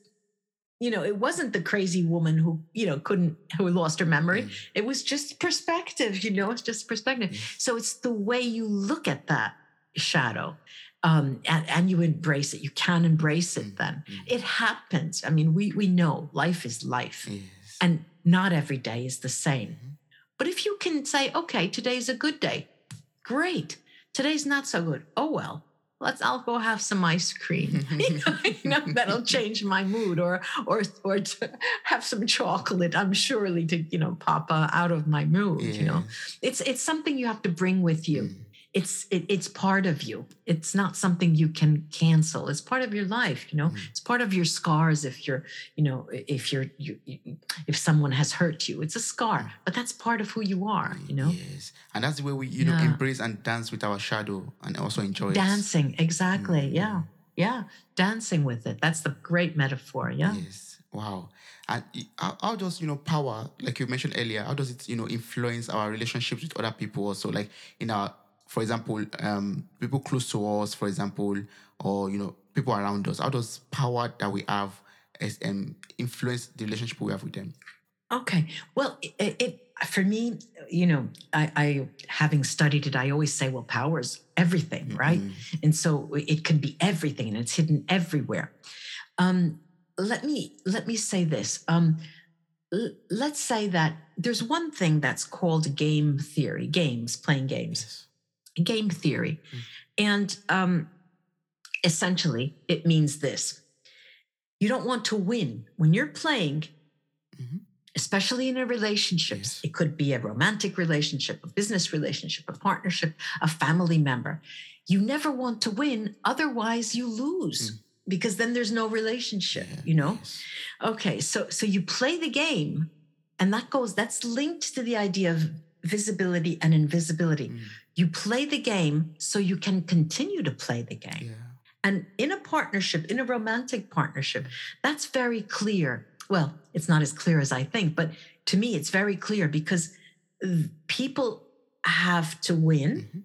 [0.80, 4.42] you know, it wasn't the crazy woman who, you know, couldn't, who lost her memory.
[4.42, 4.52] Mm.
[4.74, 7.32] It was just perspective, you know, it's just perspective.
[7.32, 7.54] Yes.
[7.58, 9.54] So it's the way you look at that
[9.96, 10.56] shadow
[11.02, 12.60] um, and, and you embrace it.
[12.60, 14.04] You can embrace it then.
[14.08, 14.18] mm.
[14.26, 15.22] It happens.
[15.26, 17.78] I mean, we, we know life is life Yes.
[17.80, 19.68] and not every day is the same.
[19.70, 19.96] Mhm.
[20.38, 22.68] But if you can say, okay, today's a good day,
[23.24, 23.78] great.
[24.12, 25.04] Today's not so good.
[25.16, 25.64] Oh well,
[26.00, 26.20] let's.
[26.22, 27.86] I'll go have some ice cream.
[27.98, 31.50] you, know, you know, that'll change my mood, or or or to
[31.84, 32.96] have some chocolate.
[32.96, 35.76] I'm surely to you know pop uh, out of my mood.
[35.76, 36.04] You know,
[36.42, 38.22] it's it's something you have to bring with you.
[38.22, 38.34] Mm.
[38.72, 40.26] It's it, it's part of you.
[40.46, 42.48] It's not something you can cancel.
[42.48, 43.46] It's part of your life.
[43.50, 43.88] You know, Mm.
[43.90, 45.04] it's part of your scars.
[45.04, 45.42] If you're
[45.76, 46.98] you know if you're you,
[47.66, 49.52] if someone has hurt you, it's a scar.
[49.64, 50.96] But that's part of who you are.
[51.08, 51.30] You know.
[51.30, 51.72] Yes.
[51.94, 55.02] And that's the way we, you know, embrace and dance with our shadow and also
[55.02, 55.34] enjoy it.
[55.34, 56.62] Dancing, exactly.
[56.70, 56.94] Mm, Yeah.
[57.02, 57.04] mm.
[57.36, 57.62] Yeah.
[57.96, 58.78] Dancing with it.
[58.80, 60.10] That's the great metaphor.
[60.12, 60.34] Yeah.
[60.34, 60.78] Yes.
[60.92, 61.28] Wow.
[61.68, 61.82] And
[62.18, 65.68] how does, you know, power, like you mentioned earlier, how does it, you know, influence
[65.68, 67.30] our relationships with other people also?
[67.30, 68.12] Like in our,
[68.50, 71.36] for example, um, people close to us, for example,
[71.78, 73.20] or, you know, people around us.
[73.20, 74.72] How does power that we have
[75.20, 77.54] as, um, influence the relationship we have with them?
[78.12, 78.48] Okay.
[78.74, 79.52] Well, it, it
[79.86, 84.96] for me, you know, I, I having studied it, I always say, well, power's everything,
[84.96, 85.20] right?
[85.20, 85.32] Mm,
[85.62, 88.50] And so it can be everything, and it's hidden everywhere.
[89.16, 89.60] Um,
[89.96, 91.62] let me let me say this.
[91.68, 91.98] Um,
[92.72, 98.08] l- let's say that there's one thing that's called game theory, games, playing games.
[98.56, 99.40] Game theory.
[99.52, 99.58] Mm.
[99.98, 100.90] And um,
[101.84, 103.60] essentially, it means this
[104.58, 105.64] you don't want to win.
[105.76, 106.64] When you're playing,
[107.40, 107.60] Mhm.
[107.96, 109.60] especially in a relationship, Yes.
[109.64, 114.42] it could be a romantic relationship, a business relationship, a partnership, a family member.
[114.86, 117.70] You never want to win, otherwise, you lose.
[117.70, 117.78] Mm.
[118.08, 120.18] Because then there's no relationship, Yeah, you know?
[120.18, 120.42] yes.
[120.82, 122.90] Okay, so so you play the game,
[123.38, 125.50] and that goes that's linked to the idea of
[125.84, 127.48] visibility and invisibility.
[127.48, 127.60] Mm,
[127.94, 131.28] You play the game so you can continue to play the game.
[131.30, 131.34] yeah.
[131.82, 134.46] And in a partnership, in a romantic partnership,
[134.82, 136.06] that's very clear.
[136.28, 138.10] Well, it's not as clear as I think, but
[138.46, 139.92] to me, it's very clear because
[140.86, 141.42] people
[141.84, 143.22] have to win, Mhm.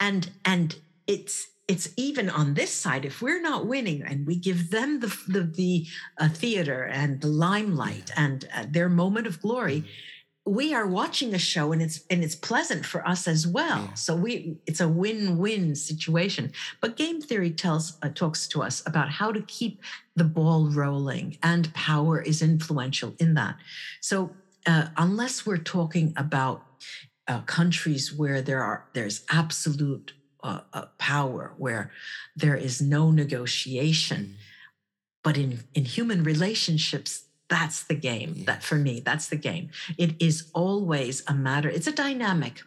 [0.00, 3.04] and and it's it's even on this side.
[3.04, 5.86] If we're not winning, and we give them the the, the
[6.18, 9.84] uh, theater and the limelight and uh, their moment of glory,
[10.48, 13.84] we are watching a show and it's and it's pleasant for us as well.
[13.88, 13.94] Yeah.
[13.94, 16.52] so we it's a win-win situation.
[16.80, 19.82] But game theory tells uh, talks to us about how to keep
[20.16, 23.56] the ball rolling and power is influential in that.
[24.00, 24.30] So
[24.66, 26.62] uh, unless we're talking about
[27.26, 31.90] uh, countries where there are there's absolute uh, uh, power where
[32.36, 34.34] there is no negotiation Mm,
[35.22, 38.44] but in in human relationships that's the game.
[38.44, 39.70] That for me that's the game.
[39.96, 42.62] It is always a matter it's a dynamic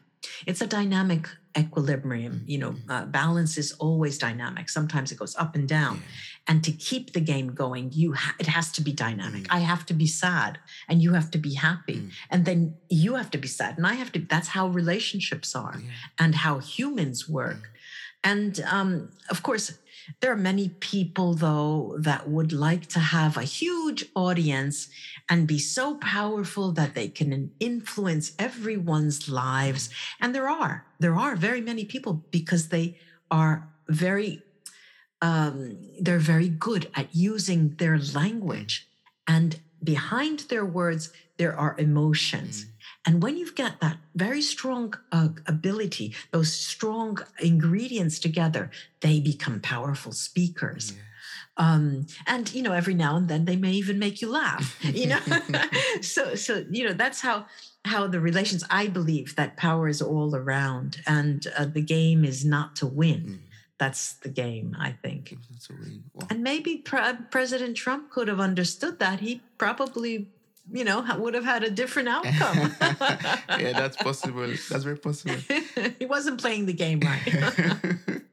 [0.45, 1.27] it's a dynamic
[1.57, 4.69] equilibrium you know uh, balance is always dynamic.
[4.69, 5.95] Sometimes it goes up and down.
[5.97, 6.07] Yeah.
[6.49, 9.43] and to keep the game going you ha- it has to be dynamic.
[9.43, 9.57] Mm.
[9.57, 10.57] i have to be sad
[10.89, 11.97] and you have to be happy.
[12.01, 12.09] Mm.
[12.31, 12.59] and then
[12.89, 15.91] you have to be sad and i have to that's how relationships are Yeah.
[16.23, 17.63] and how humans work.
[18.23, 18.91] And um,
[19.33, 19.65] of course,
[20.19, 24.89] there are many people, though, that would like to have a huge audience
[25.29, 29.89] and be so powerful that they can influence everyone's lives.
[30.19, 32.97] And there are, there are very many people because they
[33.29, 34.43] are very,
[35.21, 38.87] um, they're very good at using their language.
[39.27, 42.65] And behind their words, there are emotions.
[42.65, 42.70] Mm.
[43.05, 48.69] And when you've got that very strong uh, ability, those strong ingredients together,
[49.01, 50.93] they become powerful speakers.
[50.93, 51.01] Yeah.
[51.57, 54.77] Um, and you know, every now and then they may even make you laugh.
[54.83, 55.19] You know,
[56.01, 57.45] so so you know that's how
[57.85, 58.63] how the relations.
[58.69, 63.21] I believe that power is all around, and uh, the game is not to win.
[63.21, 63.39] Mm.
[63.81, 65.35] That's the game, I think.
[65.49, 66.03] That's a win.
[66.13, 66.27] Wow.
[66.29, 69.21] And maybe Pre- President Trump could have understood that.
[69.21, 70.27] He probably,
[70.69, 72.75] you know, would have had a different outcome.
[73.59, 74.47] yeah, that's possible.
[74.47, 75.35] That's very possible.
[75.99, 78.21] he wasn't playing the game right.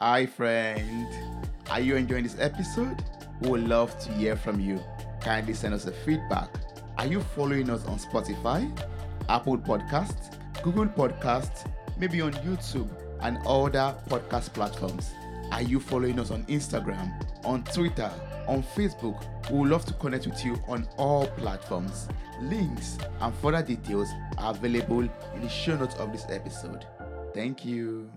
[0.00, 1.06] Hi, friend.
[1.70, 3.02] Are you enjoying this episode?
[3.40, 4.80] We would love to hear from you.
[5.20, 6.48] Kindly send us a feedback.
[6.98, 8.68] Are you following us on Spotify,
[9.28, 12.88] Apple Podcasts, Google Podcasts, maybe on YouTube
[13.20, 15.12] and other podcast platforms?
[15.52, 17.12] Are you following us on Instagram,
[17.44, 18.10] on Twitter,
[18.48, 19.22] on Facebook?
[19.50, 22.08] We would love to connect with you on all platforms.
[22.40, 26.86] Links and further details are available in the show notes of this episode.
[27.34, 28.10] Thank you.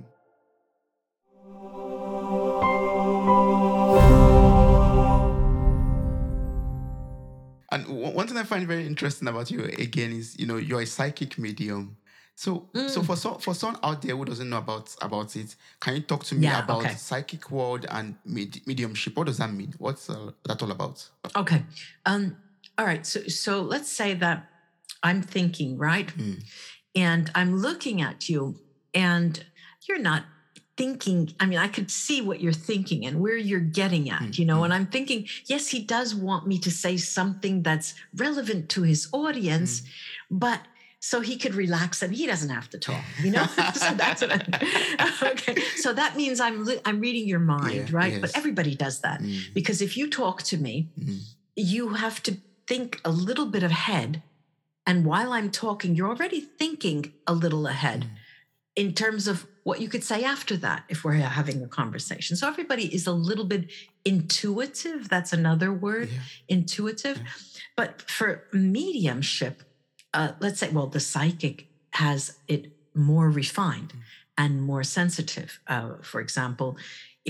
[7.70, 10.86] And one thing I find very interesting about you again is, you know, you're a
[10.86, 11.98] psychic medium.
[12.38, 13.06] So, so Mm.
[13.06, 16.24] for some for someone out there who doesn't know about about it, can you talk
[16.26, 16.96] to me Yeah, about okay.
[16.96, 19.16] psychic world and med- mediumship?
[19.16, 19.74] What does that mean?
[19.78, 21.10] What's uh, that all about?
[21.36, 21.64] Okay.
[22.06, 22.36] Um,
[22.78, 23.06] all right.
[23.06, 24.50] So so let's say that
[25.02, 26.08] I'm thinking, right?
[26.18, 26.44] Mm.
[26.94, 28.60] And I'm looking at you
[28.94, 29.44] and
[29.88, 30.24] you're not
[30.76, 31.34] thinking.
[31.40, 34.46] I mean, I could see what you're thinking and where you're getting at, Mm, you
[34.46, 34.66] know, mm.
[34.66, 39.08] and I'm thinking, yes, he does want me to say something that's relevant to his
[39.14, 39.86] audience, Mm.
[40.32, 40.60] but
[41.10, 43.46] so he could relax and he doesn't have to talk, you know?
[43.84, 45.56] so that's what I, okay.
[45.84, 48.16] So that means I'm I'm reading your mind, Yeah, right?
[48.24, 51.20] But everybody does that Mm, because if you talk to me, mm,
[51.74, 52.32] you have to
[52.70, 54.12] think a little bit ahead.
[54.90, 58.10] And while I'm talking, you're already thinking a little ahead Mm.
[58.84, 59.38] in terms of
[59.68, 62.36] what you could say after that if we're having a conversation.
[62.40, 63.64] So everybody is a little bit
[64.12, 65.00] intuitive.
[65.14, 66.20] That's another word, yeah.
[66.58, 67.18] intuitive.
[67.18, 67.32] Yeah.
[67.80, 69.56] But for mediumship,
[70.20, 71.58] uh, let's say, well, the psychic
[71.92, 72.64] has it
[72.94, 74.02] more refined Mm.
[74.44, 75.50] and more sensitive.
[75.74, 76.70] Uh, for example,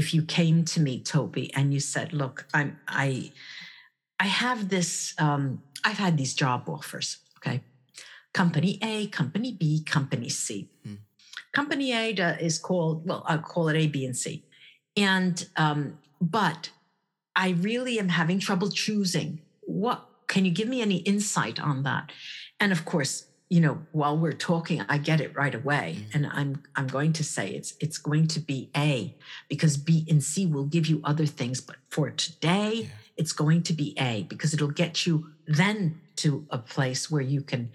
[0.02, 3.32] if you came to me, Toby, and you said, "Look, I'm I."
[4.18, 5.44] I have this, um,
[5.84, 7.58] I've had these job offers, okay?
[8.34, 10.70] Company A, company B, company C.
[10.84, 10.96] Hmm.
[11.52, 12.06] Company A
[12.50, 14.44] is called, well, I'll call it A, B, and C.
[14.96, 15.80] And, um,
[16.22, 16.70] but
[17.36, 19.42] I really am having trouble choosing.
[19.82, 22.06] What, can you give me any insight on that?
[22.66, 25.88] And of course, you know, while we're talking, I get it right away.
[25.99, 26.16] Mhm.
[26.16, 29.13] And I'm, I'm going to say it's, it's going to be A
[29.49, 31.61] because B and C will give you other things.
[31.61, 32.88] But for today, Yeah.
[33.18, 37.41] it's going to be A because it'll get you then to a place where you
[37.41, 37.70] can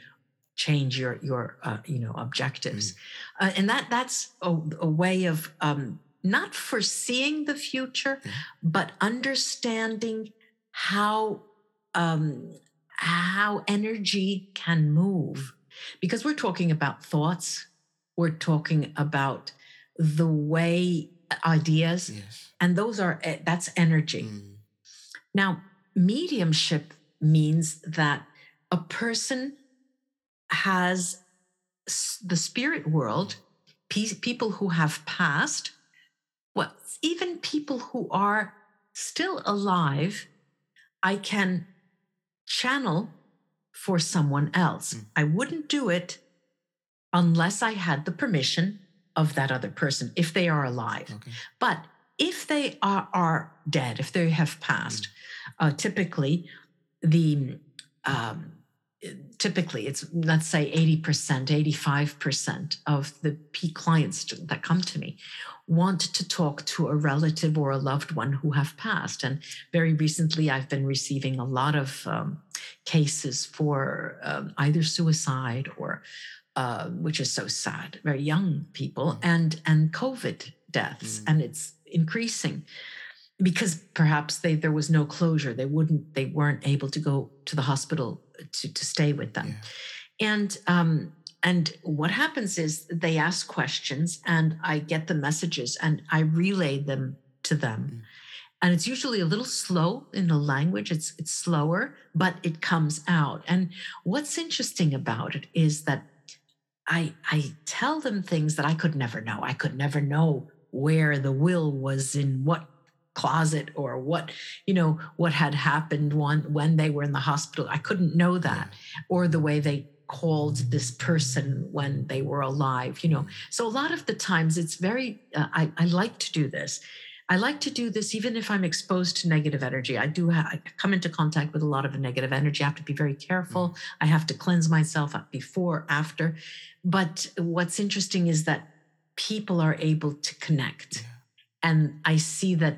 [0.56, 2.94] change your your uh, you know objectives,
[3.40, 4.50] uh, and that that's a,
[4.88, 8.32] a way of um, not foreseeing the future, Yeah.
[8.76, 10.32] but understanding
[10.72, 11.42] how
[11.94, 12.50] um,
[13.00, 15.54] how energy can move,
[16.00, 17.66] because we're talking about thoughts,
[18.16, 19.52] we're talking about
[19.96, 21.10] the way
[21.44, 22.52] ideas, Yes.
[22.60, 24.24] and those are eh, that's energy.
[24.24, 24.56] Mm,
[25.34, 25.62] Now,
[25.94, 28.26] mediumship means that
[28.70, 29.56] a person
[30.50, 31.22] has
[32.22, 33.36] the spirit world,
[33.88, 35.72] people who have passed,
[36.54, 36.72] well,
[37.02, 38.54] even people who are
[38.92, 40.26] still alive,
[41.02, 41.66] I can
[42.50, 43.08] channel
[43.70, 44.92] for someone else.
[44.92, 45.04] Mm.
[45.14, 46.18] I wouldn't do it
[47.12, 48.80] unless I had the permission
[49.14, 51.08] of that other person, if they are alive.
[51.14, 51.30] Okay.
[51.60, 51.78] But
[52.18, 55.08] if they are, are dead, if they have passed,
[55.58, 56.48] uh, typically
[57.02, 57.58] the
[58.04, 58.52] um,
[59.38, 65.16] typically it's let's say 80% 85% of the P clients that come to me
[65.66, 69.40] want to talk to a relative or a loved one who have passed and
[69.72, 72.42] very recently i've been receiving a lot of um,
[72.84, 76.02] cases for um, either suicide or
[76.56, 79.18] uh, which is so sad very young people Mm.
[79.22, 81.24] and and covid deaths Mm.
[81.28, 82.64] and it's increasing
[83.42, 87.56] because perhaps they there was no closure they wouldn't they weren't able to go to
[87.56, 88.20] the hospital
[88.52, 89.56] to, to stay with them.
[90.18, 90.32] Yeah.
[90.32, 91.12] And um,
[91.42, 96.78] and what happens is they ask questions and I get the messages and I relay
[96.78, 97.90] them to them.
[97.92, 98.00] Mm.
[98.62, 100.90] And it's usually a little slow in the language.
[100.90, 103.42] It's it's slower, but it comes out.
[103.48, 103.70] And
[104.04, 106.04] what's interesting about it is that
[106.86, 109.40] I I tell them things that I could never know.
[109.42, 112.68] I could never know where the will was in what
[113.14, 114.30] closet or what
[114.66, 117.66] you know what had happened when when they were in the hospital.
[117.68, 118.72] I couldn't know that
[119.08, 123.26] or the way they called this person when they were alive you know.
[123.50, 126.80] So a lot of the times it's very uh, I, I like to do this.
[127.28, 129.96] I like to do this even if i'm exposed to negative energy.
[129.98, 132.62] I do ha- I come into contact with a lot of negative energy.
[132.64, 133.76] I have to be very careful.
[134.00, 136.36] I have to cleanse myself up before after.
[136.84, 138.68] But what's interesting is that
[139.16, 140.92] people are able to connect.
[140.98, 141.70] Yeah.
[141.70, 142.76] and i see that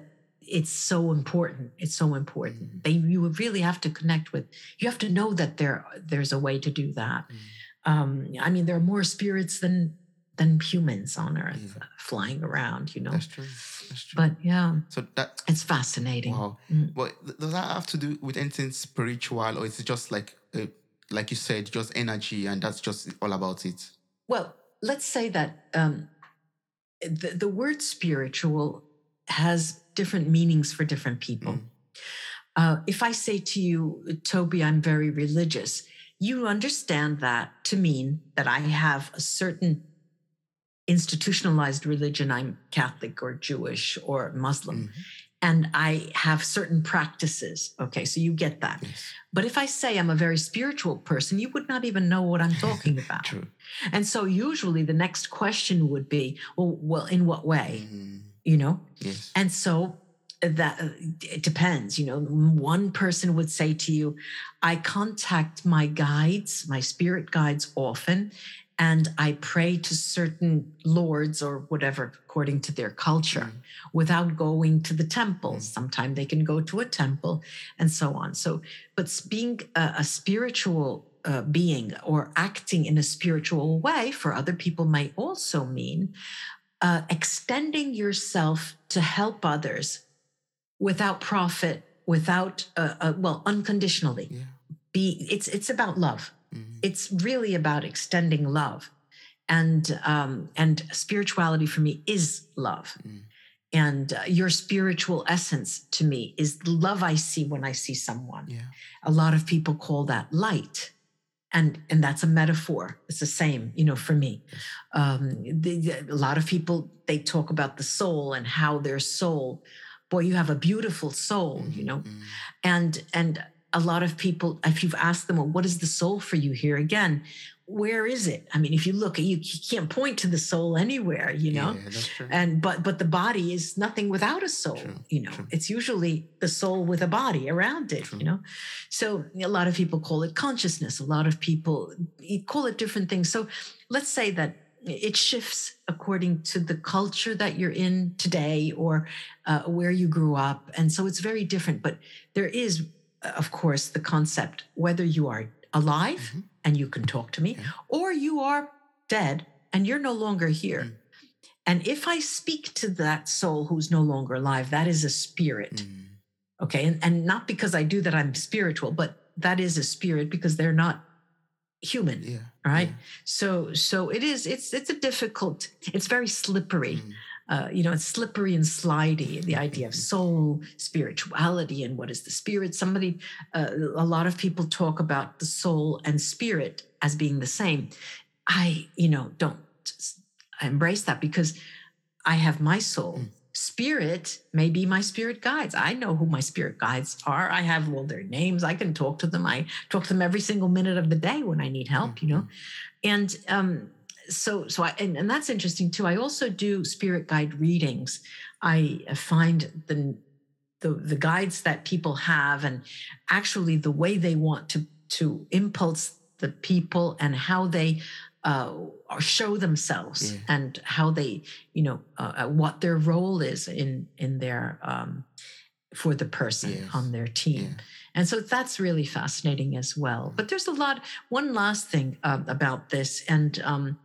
[0.59, 2.83] it's so important it's so important Mhm.
[2.85, 4.45] they you really have to connect with
[4.79, 5.77] you have to know that there
[6.11, 7.39] there's a way to do that Mm.
[7.93, 8.09] um
[8.47, 9.77] i mean there are more spirits than
[10.41, 11.87] than humans on earth Yeah.
[12.11, 13.51] flying around you know That's true.
[13.89, 14.17] That's true.
[14.21, 16.53] but yeah so that it's fascinating wow.
[16.75, 16.89] Mm.
[17.01, 17.11] But
[17.43, 20.29] does that have to do with anything spiritual, or is it just like,
[20.59, 20.67] uh,
[21.19, 23.81] like you said, just energy, and that's just all about it?
[24.33, 24.47] Well,
[24.91, 25.51] let's say that
[25.81, 25.95] um,
[27.23, 28.65] the, the word spiritual
[29.29, 31.55] has different meanings for different people.
[31.55, 31.63] Mm.
[32.57, 35.85] Uh, if I say to you, Toby, I'm very religious,
[36.19, 39.83] you understand that to mean that I have a certain
[40.89, 42.31] institutionalized religion.
[42.31, 44.91] I'm Catholic or Jewish or Muslim, Mhm.
[45.41, 47.75] and I have certain practices.
[47.81, 48.81] Okay, so you get that.
[48.83, 49.13] Yes.
[49.33, 52.41] But if I say I'm a very spiritual person, you would not even know what
[52.43, 53.25] I'm talking about.
[53.25, 53.47] True.
[53.93, 57.89] And so usually the next question would be, well, well, in what way?
[57.91, 58.21] Mhm.
[58.45, 58.81] You know?
[58.99, 59.31] Yes.
[59.35, 59.97] And so
[60.41, 60.89] that uh,
[61.23, 61.99] it depends.
[61.99, 64.17] You know, one person would say to you,
[64.63, 68.33] I contact my guides, my spirit guides often,
[68.79, 73.61] and I pray to certain lords or whatever, according to their culture, Mm.
[73.93, 75.63] without going to the temple Mm.
[75.63, 77.43] Sometimes they can go to a temple
[77.79, 78.35] and so on.
[78.35, 78.63] So,
[78.97, 84.53] but being a, a spiritual uh, being or acting in a spiritual way for other
[84.55, 86.13] people might also mean
[86.83, 90.01] uh, extending yourself to help others
[90.79, 94.29] without profit, without uh, uh, well, unconditionally.
[94.31, 94.41] Yeah.
[94.93, 96.33] Be it's it's about love.
[96.55, 96.79] Mhm.
[96.83, 98.91] It's really about extending love,
[99.49, 102.99] and um, and spirituality for me is love.
[103.07, 103.21] Mm.
[103.75, 107.95] And uh, your spiritual essence to me is the love I see when I see
[107.95, 108.47] someone.
[108.49, 108.69] Yeah.
[109.03, 110.93] A lot of people call that light.
[111.53, 112.99] And, and that's a metaphor.
[113.09, 114.43] It's the same, you know, for me.
[114.95, 119.63] Um, the, a lot of people, they talk about the soul and how their soul,
[120.11, 121.87] boy, you have a beautiful soul, you Mhm.
[121.87, 122.23] know, Mhm.
[122.65, 123.45] and and
[123.75, 126.53] a lot of people if you've asked them well what is the soul for you
[126.53, 127.23] here again
[127.67, 128.49] where is it?
[128.55, 131.53] I mean if you look at you, you can't point to the soul anywhere you
[131.53, 131.77] know?
[131.91, 135.31] Yeah, and but but the body is nothing without a soul True, you know?
[135.31, 135.47] true.
[135.51, 138.19] it's usually the soul with a body around it True.
[138.19, 138.41] you know?
[138.91, 141.93] So a lot of people call it consciousness a lot of people
[142.47, 143.31] call it different things.
[143.31, 143.47] So
[143.89, 149.07] let's say that it shifts according to the culture that you're in today or
[149.47, 151.83] uh, where you grew up and so it's very different.
[151.83, 151.99] But
[152.35, 152.73] there is
[153.23, 156.43] uh, of course the concept whether you are alive Mhm.
[156.65, 157.65] And you can talk to me Yeah.
[157.89, 158.71] or you are
[159.09, 160.93] dead and you're no longer here Mm.
[161.67, 165.77] and if I speak to that soul who's no longer alive, that is a spirit.
[165.85, 166.05] Mm.
[166.65, 166.85] Okay.
[166.87, 170.57] And, and not because I do that, I'm spiritual, but that is a spirit because
[170.57, 170.97] they're not
[171.81, 172.23] human.
[172.23, 172.39] Yeah.
[172.65, 172.89] Right.
[172.89, 172.95] yeah.
[173.25, 176.97] So, so it is, it's, it's a difficult, it's very slippery.
[176.97, 177.13] Mm.
[177.49, 182.23] Uh, you know, it's slippery and slidey, the idea of soul, spirituality, and what is
[182.23, 182.75] the spirit.
[182.75, 183.19] Somebody,
[183.53, 187.91] uh, a lot of people talk about the soul and spirit as being the same.
[188.47, 189.59] I, you know, don't
[190.61, 191.59] embrace that because
[192.25, 193.19] I have my soul.
[193.19, 193.29] Mm.
[193.55, 195.75] Spirit may be my spirit guides.
[195.75, 197.51] I know who my spirit guides are.
[197.51, 198.65] I have all their names.
[198.65, 199.47] I can talk to them.
[199.47, 202.29] I talk to them every single minute of the day when I need help, you
[202.29, 202.49] know.
[203.05, 203.91] And um,
[204.37, 206.07] so, so I, and, and that's interesting too.
[206.07, 208.21] I also do spirit guide readings.
[208.63, 210.17] I find the
[210.81, 212.83] the the guides that people have, and
[213.31, 218.01] actually the way they want to to impulse the people and how they
[218.45, 218.73] uh,
[219.09, 220.39] or show themselves Yeah.
[220.49, 221.43] and how they,
[221.75, 225.25] you know, uh, uh, what their role is in in their um,
[225.95, 226.89] for the person Yes.
[226.95, 227.63] on their team.
[227.63, 227.85] Yeah.
[228.15, 230.33] And so that's really fascinating as well.
[230.37, 231.03] But there's a lot.
[231.31, 233.99] One last thing um, about this, and um,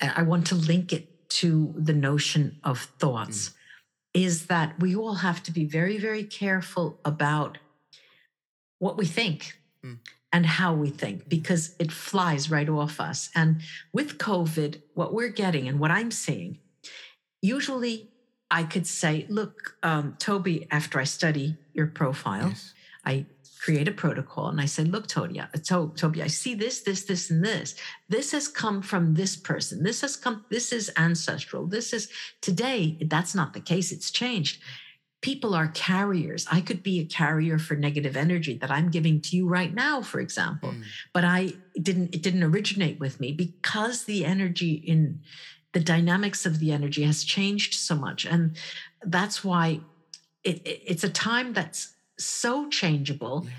[0.00, 3.52] I want to link it to the notion of thoughts,
[4.14, 7.58] is that we all have to be very, very careful about
[8.78, 9.54] what we think.
[9.84, 9.98] Mm.
[10.32, 13.30] and how we think because it flies right off us.
[13.34, 13.62] And
[13.92, 16.58] with COVID, what we're getting and what I'm seeing,
[17.40, 18.10] usually
[18.50, 22.74] I could say, look, um, Toby, after I study your profile, Yes.
[23.04, 23.26] I
[23.60, 27.04] create a protocol and I say, look, Toby, I- to- Toby, I see this, this,
[27.04, 27.74] this, and this.
[28.08, 29.82] This has come from this person.
[29.82, 31.66] This has come, this is ancestral.
[31.66, 32.08] This is
[32.40, 33.92] today, that's not the case.
[33.92, 34.62] It's changed.
[35.20, 36.46] People are carriers.
[36.50, 40.00] I could be a carrier for negative energy that I'm giving to you right now,
[40.00, 40.70] for example.
[40.70, 40.84] Mm.
[41.12, 45.20] But I didn't, it didn't originate with me because the energy in
[45.78, 48.26] the dynamics of the energy has changed so much.
[48.26, 48.56] And
[49.04, 49.80] that's why
[50.42, 53.36] it, it- it's a time that's so changeable.
[53.46, 53.52] Yeah.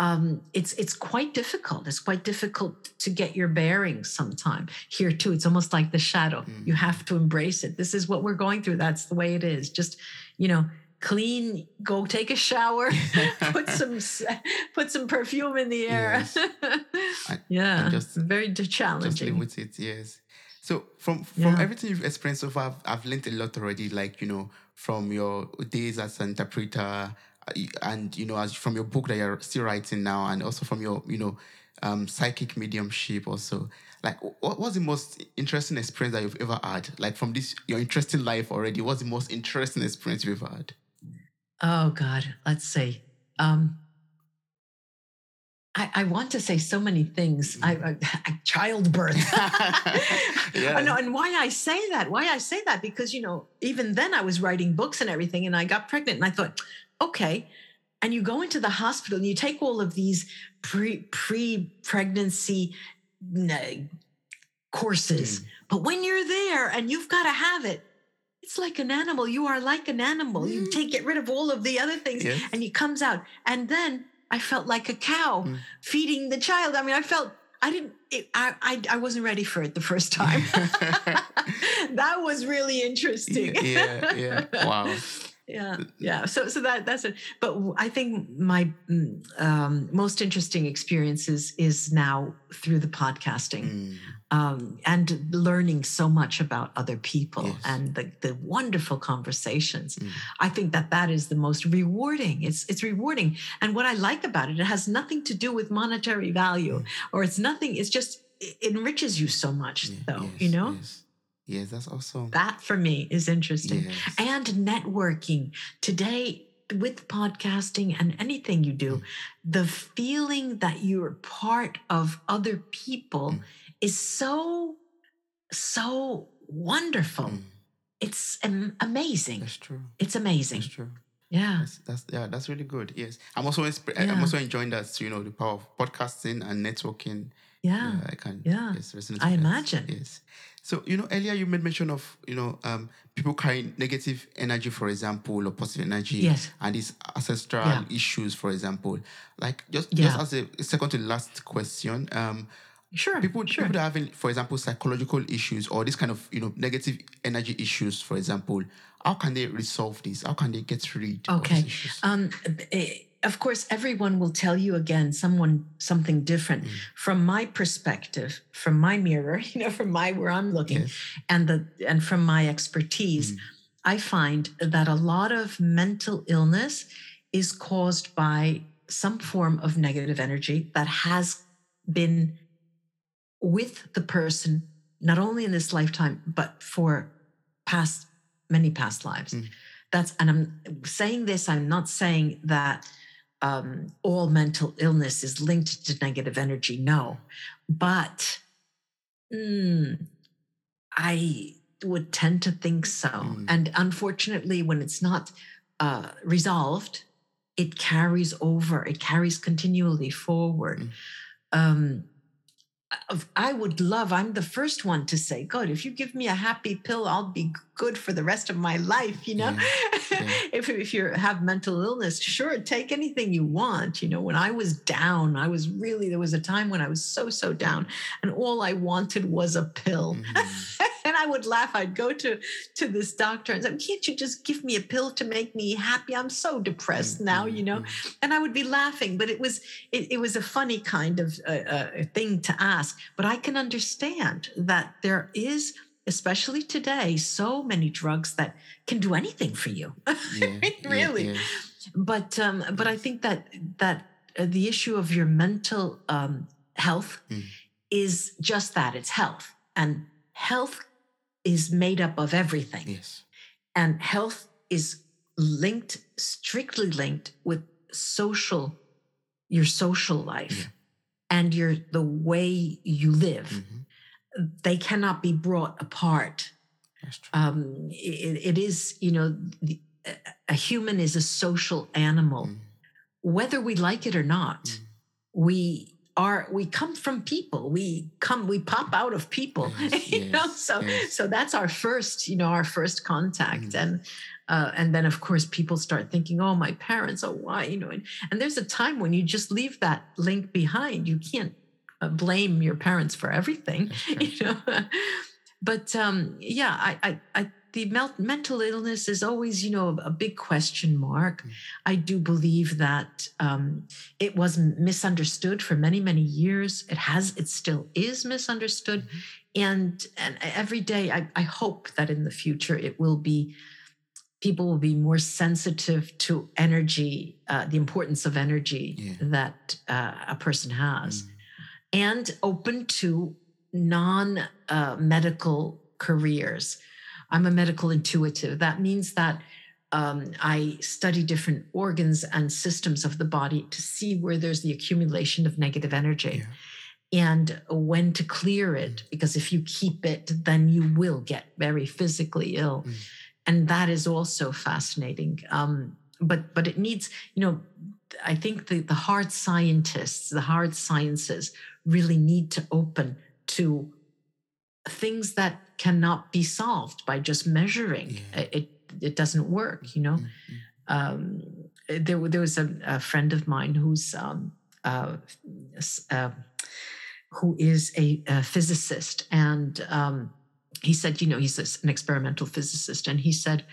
[0.00, 1.88] Um, it's it's quite difficult.
[1.88, 4.68] It's quite difficult to get your bearings sometime.
[4.88, 6.42] Here too, it's almost like the shadow.
[6.42, 6.66] Mm.
[6.68, 7.76] You have to embrace it.
[7.76, 8.76] This is what we're going through.
[8.76, 9.70] That's the way it is.
[9.70, 9.98] Just
[10.36, 10.62] you know,
[11.00, 11.66] clean.
[11.82, 12.90] Go take a shower.
[13.56, 13.98] put some
[14.76, 16.12] put some perfume in the air.
[16.18, 16.38] Yes.
[17.48, 19.10] Yeah, and just- very challenging.
[19.10, 20.20] Just live with it, yes.
[20.68, 21.62] So from from Yeah.
[21.62, 23.88] everything you've experienced so far, I've, I've learned a lot already.
[23.88, 27.10] Like you know, from your days as an interpreter, uh,
[27.80, 30.82] and you know, as from your book that you're still writing now, and also from
[30.82, 31.38] your you know,
[31.82, 33.26] um, psychic mediumship.
[33.26, 33.70] Also,
[34.04, 36.90] like, wh- what was the most interesting experience that you've ever had?
[37.00, 40.74] Like from this your interesting life already, what's the most interesting experience you've ever had?
[41.62, 43.02] Oh God, let's see.
[43.38, 43.78] Um,
[45.78, 47.56] I, I want to say so many things.
[47.62, 49.16] I, I childbirth.
[50.54, 50.80] Yeah.
[50.80, 52.10] Know, and why I say that?
[52.10, 52.82] Why I say that?
[52.82, 56.16] Because you know, even then I was writing books and everything, and I got pregnant,
[56.16, 56.60] and I thought,
[57.00, 57.48] okay.
[58.02, 60.26] And you go into the hospital and you take all of these
[60.62, 62.74] pre pre pregnancy
[64.72, 65.44] courses, Mm.
[65.68, 67.84] but when you're there and you've got to have it,
[68.42, 69.28] it's like an animal.
[69.28, 70.48] You are like an animal.
[70.48, 70.70] You Mm.
[70.72, 72.40] take get rid of all of the other things, Yes.
[72.52, 73.22] and it comes out.
[73.46, 75.58] And then I felt like a cow Mm.
[75.80, 76.74] feeding the child.
[76.74, 77.92] I mean, I felt I didn't.
[78.10, 80.42] It, I, I I wasn't ready for it the first time.
[81.94, 83.54] that was really interesting.
[83.64, 84.44] yeah, yeah.
[84.66, 84.94] Wow.
[85.48, 86.24] yeah, yeah.
[86.26, 87.14] So so that that's it.
[87.40, 93.96] But I think my mm, um, most interesting experiences is now through the podcasting Mm.
[94.30, 97.56] Um, and learning so much about other people Yes.
[97.64, 99.96] and the, the wonderful conversations.
[99.96, 100.10] Mm.
[100.40, 102.42] I think that that is the most rewarding.
[102.42, 105.70] It's it's rewarding, and what I like about it, it has nothing to do with
[105.70, 106.84] monetary value, Mm.
[107.12, 107.76] or it's nothing.
[107.76, 110.22] It's just it enriches you so much, Yeah, though.
[110.32, 111.02] yes, you know Yes.
[111.46, 112.30] yes, that's awesome.
[112.30, 113.94] that for me is interesting, Yes.
[114.18, 116.44] and networking today.
[116.86, 119.02] With podcasting and anything you do, Mm.
[119.56, 123.40] the feeling that you're part of other people Mm.
[123.80, 124.76] Is so
[125.52, 127.26] so wonderful.
[127.26, 127.42] Mm.
[128.00, 129.40] It's am- amazing.
[129.40, 129.80] That's true.
[129.98, 130.60] It's amazing.
[130.60, 130.90] That's true.
[131.30, 131.58] Yeah.
[131.60, 132.92] That's, that's yeah, that's really good.
[132.96, 135.00] Yes, I'm also insp- I'm also enjoying that.
[135.00, 137.30] You know, the power of podcasting and networking.
[137.62, 137.96] Yeah.
[138.06, 138.40] I can.
[138.44, 138.72] Yeah.
[138.74, 139.32] Yes, I with that.
[139.32, 139.84] imagine.
[139.88, 140.20] Yes.
[140.62, 144.70] So you know, earlier you made mention of you know um, people carrying negative energy,
[144.70, 146.50] for example, or positive energy, Yes.
[146.60, 147.84] and these ancestral Yeah.
[147.90, 148.98] issues, for example.
[149.40, 150.06] Like just Yeah.
[150.06, 152.48] just as a second to last question, um,
[152.94, 153.20] Sure.
[153.20, 153.64] people sure.
[153.64, 156.98] people that are having, for example, psychological issues or this kind of you know negative
[157.24, 158.62] energy issues, for example,
[159.04, 160.22] how can they resolve this?
[160.22, 161.60] How can they get rid of Okay.
[161.66, 162.00] issues?
[162.02, 162.30] Um,
[162.72, 166.64] eh, of course, everyone will tell you again someone something different.
[166.64, 166.70] Mm.
[166.94, 170.92] From my perspective, from my mirror, you know, from my where I'm looking, yes.
[171.28, 173.38] and the and from my expertise, Mm.
[173.84, 176.86] I find that a lot of mental illness
[177.32, 181.42] is caused by some form of negative energy that has
[181.90, 182.38] been
[183.40, 184.62] with the person
[185.00, 187.10] not only in this lifetime but for
[187.66, 188.06] past
[188.50, 189.48] many past lives Mm.
[189.92, 192.86] that's and i'm saying this i'm not saying that
[193.40, 197.18] um, all mental illness is linked to negative energy no
[197.68, 198.40] but
[199.32, 199.98] mm,
[200.96, 203.44] i would tend to think so Mm.
[203.48, 205.30] and unfortunately when it's not
[205.80, 207.04] uh, resolved
[207.56, 210.90] it carries over it carries continually forward Mm.
[211.52, 212.04] um,
[213.36, 216.34] I would love, I'm the first one to say, God, if you give me a
[216.34, 219.28] happy pill, I'll be good for the rest of my life.
[219.28, 219.58] You know, Yeah.
[220.52, 224.00] if, if you have mental illness, sure, take anything you want.
[224.02, 226.88] You know, when I was down, I was really, there was a time when I
[226.88, 227.86] was so, so down,
[228.22, 230.14] and all I wanted was a pill.
[230.14, 230.46] Mhm.
[231.22, 231.70] I would laugh.
[231.80, 232.30] I'd go to
[232.78, 235.66] to this doctor and say, "Can't you just give me a pill to make me
[235.90, 236.12] happy?
[236.20, 238.16] I'm so depressed now, you know." Mhm.
[238.22, 239.54] And I would be laughing, but it was
[239.96, 242.90] it, it was a funny kind of uh, uh, thing to ask.
[243.16, 244.38] But I can understand
[244.70, 245.74] that there is,
[246.06, 248.50] especially today, so many drugs that
[248.86, 249.88] can do anything for you.
[250.40, 251.26] Yeah, yeah, really.
[251.28, 251.38] yeah.
[251.94, 253.38] But um, but I think that
[253.78, 253.98] that
[254.38, 255.84] uh, the issue of your mental
[256.16, 256.48] um,
[256.86, 257.42] health Mm.
[257.90, 259.46] is just that it's health.
[259.74, 260.76] And health
[261.44, 262.84] is made up of everything.
[262.88, 263.22] Yes.
[263.74, 265.02] And health is
[265.36, 267.62] linked, strictly linked with
[267.92, 268.78] social,
[269.48, 270.66] your social life Yeah.
[271.30, 273.48] and your the way you live.
[273.64, 273.86] Mhm.
[274.62, 276.52] They cannot be brought apart.
[277.32, 280.16] Um, it, it is, you know, the, a-
[280.50, 282.58] a human is a social animal, Mm.
[283.22, 284.64] whether we like it or not.
[284.66, 284.78] Mm.
[285.32, 287.70] We are we come from people.
[287.70, 289.72] We come we pop out of people.
[289.78, 291.12] Yes, you know, so yes.
[291.12, 293.82] so that's our first, you know, our first contact, Mm.
[293.82, 294.00] and
[294.48, 297.90] uh, and then of course people start thinking, oh, my parents, oh, why, you know,
[297.90, 301.06] and, and there's a time when you just leave that link behind.
[301.06, 301.54] You can't
[302.00, 304.56] uh, blame your parents for everything, you know.
[305.62, 310.10] but um, yeah, I, I, I the mel- mental illness is always, you know, a
[310.10, 311.36] big question mark.
[311.44, 311.50] Mm.
[311.92, 313.64] I do believe that um,
[314.26, 316.72] it was misunderstood for many, many years.
[316.94, 319.20] It has, it still is misunderstood, Mhm.
[319.68, 319.92] and
[320.24, 323.38] and every day I, I hope that in the future it will be.
[324.40, 327.16] People will be more sensitive to energy,
[327.52, 329.14] uh, the importance of energy Yeah.
[329.36, 329.58] that
[329.96, 331.28] uh, a person has Mm.
[332.08, 333.08] and open to
[333.72, 334.28] non
[334.76, 335.60] uh, medical
[336.06, 336.66] careers.
[337.30, 338.58] I'm a medical intuitive.
[338.58, 339.40] That means that
[339.92, 344.72] um, I study different organs and systems of the body to see where there's the
[344.72, 346.42] accumulation of negative energy
[347.10, 347.20] Yeah.
[347.26, 349.04] and when to clear it.
[349.10, 352.84] Because if you keep it, then you will get very physically ill.
[352.86, 352.94] Mm.
[353.46, 355.40] And that is also fascinating.
[355.50, 357.60] Um, but but it needs, you know,
[358.24, 361.52] I think the, the hard scientists, the hard sciences
[361.86, 363.16] really need to open
[363.56, 363.90] to
[364.88, 368.18] things that cannot be solved by just measuring.
[368.34, 368.46] Yeah.
[368.52, 368.70] It,
[369.00, 370.16] it doesn't work, you know.
[370.16, 370.58] Mm, mm.
[370.88, 371.42] Um,
[371.88, 374.52] there, there was a, a friend of mine who's um,
[374.84, 375.16] uh,
[376.10, 376.30] uh,
[377.32, 380.32] who is a, a physicist, and um,
[380.82, 383.64] he said, you know, he's an experimental physicist, and he said,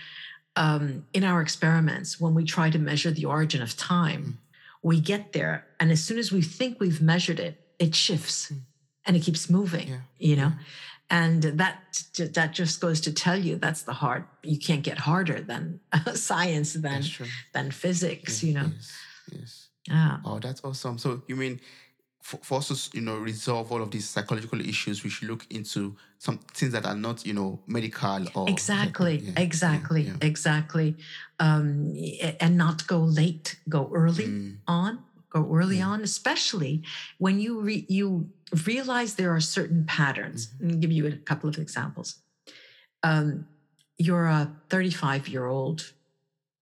[0.57, 4.37] um, in our experiments, when we try to measure the origin of time, Mm.
[4.83, 8.61] we get there, and as soon as we think we've measured it, it shifts Mm.
[9.05, 9.87] and it keeps moving.
[9.87, 9.99] Yeah.
[10.19, 10.51] You know.
[11.09, 12.03] And that
[12.33, 14.25] that just goes to tell you that's the hard.
[14.43, 15.79] You can't get harder than
[16.13, 17.03] science than
[17.53, 18.41] than physics.
[18.41, 18.91] Yes, You know, Yes.
[19.31, 19.69] yes.
[19.87, 20.97] yeah, Oh, that's awesome.
[20.97, 21.59] So you mean
[22.21, 25.45] for, for us to you know resolve all of these psychological issues, we should look
[25.51, 30.17] into some things that are not you know medical or exactly, Yeah, yeah, exactly, yeah.
[30.21, 30.97] exactly,
[31.39, 31.93] um,
[32.39, 35.89] and not go late, go early Mm, on, go early Yeah.
[35.89, 36.81] on, especially
[37.19, 38.29] when you re- you
[38.65, 40.47] realize there are certain patterns.
[40.47, 40.71] Mhm.
[40.71, 42.19] I'll give you a couple of examples.
[43.03, 43.47] Um,
[43.97, 45.93] you're a 35 year old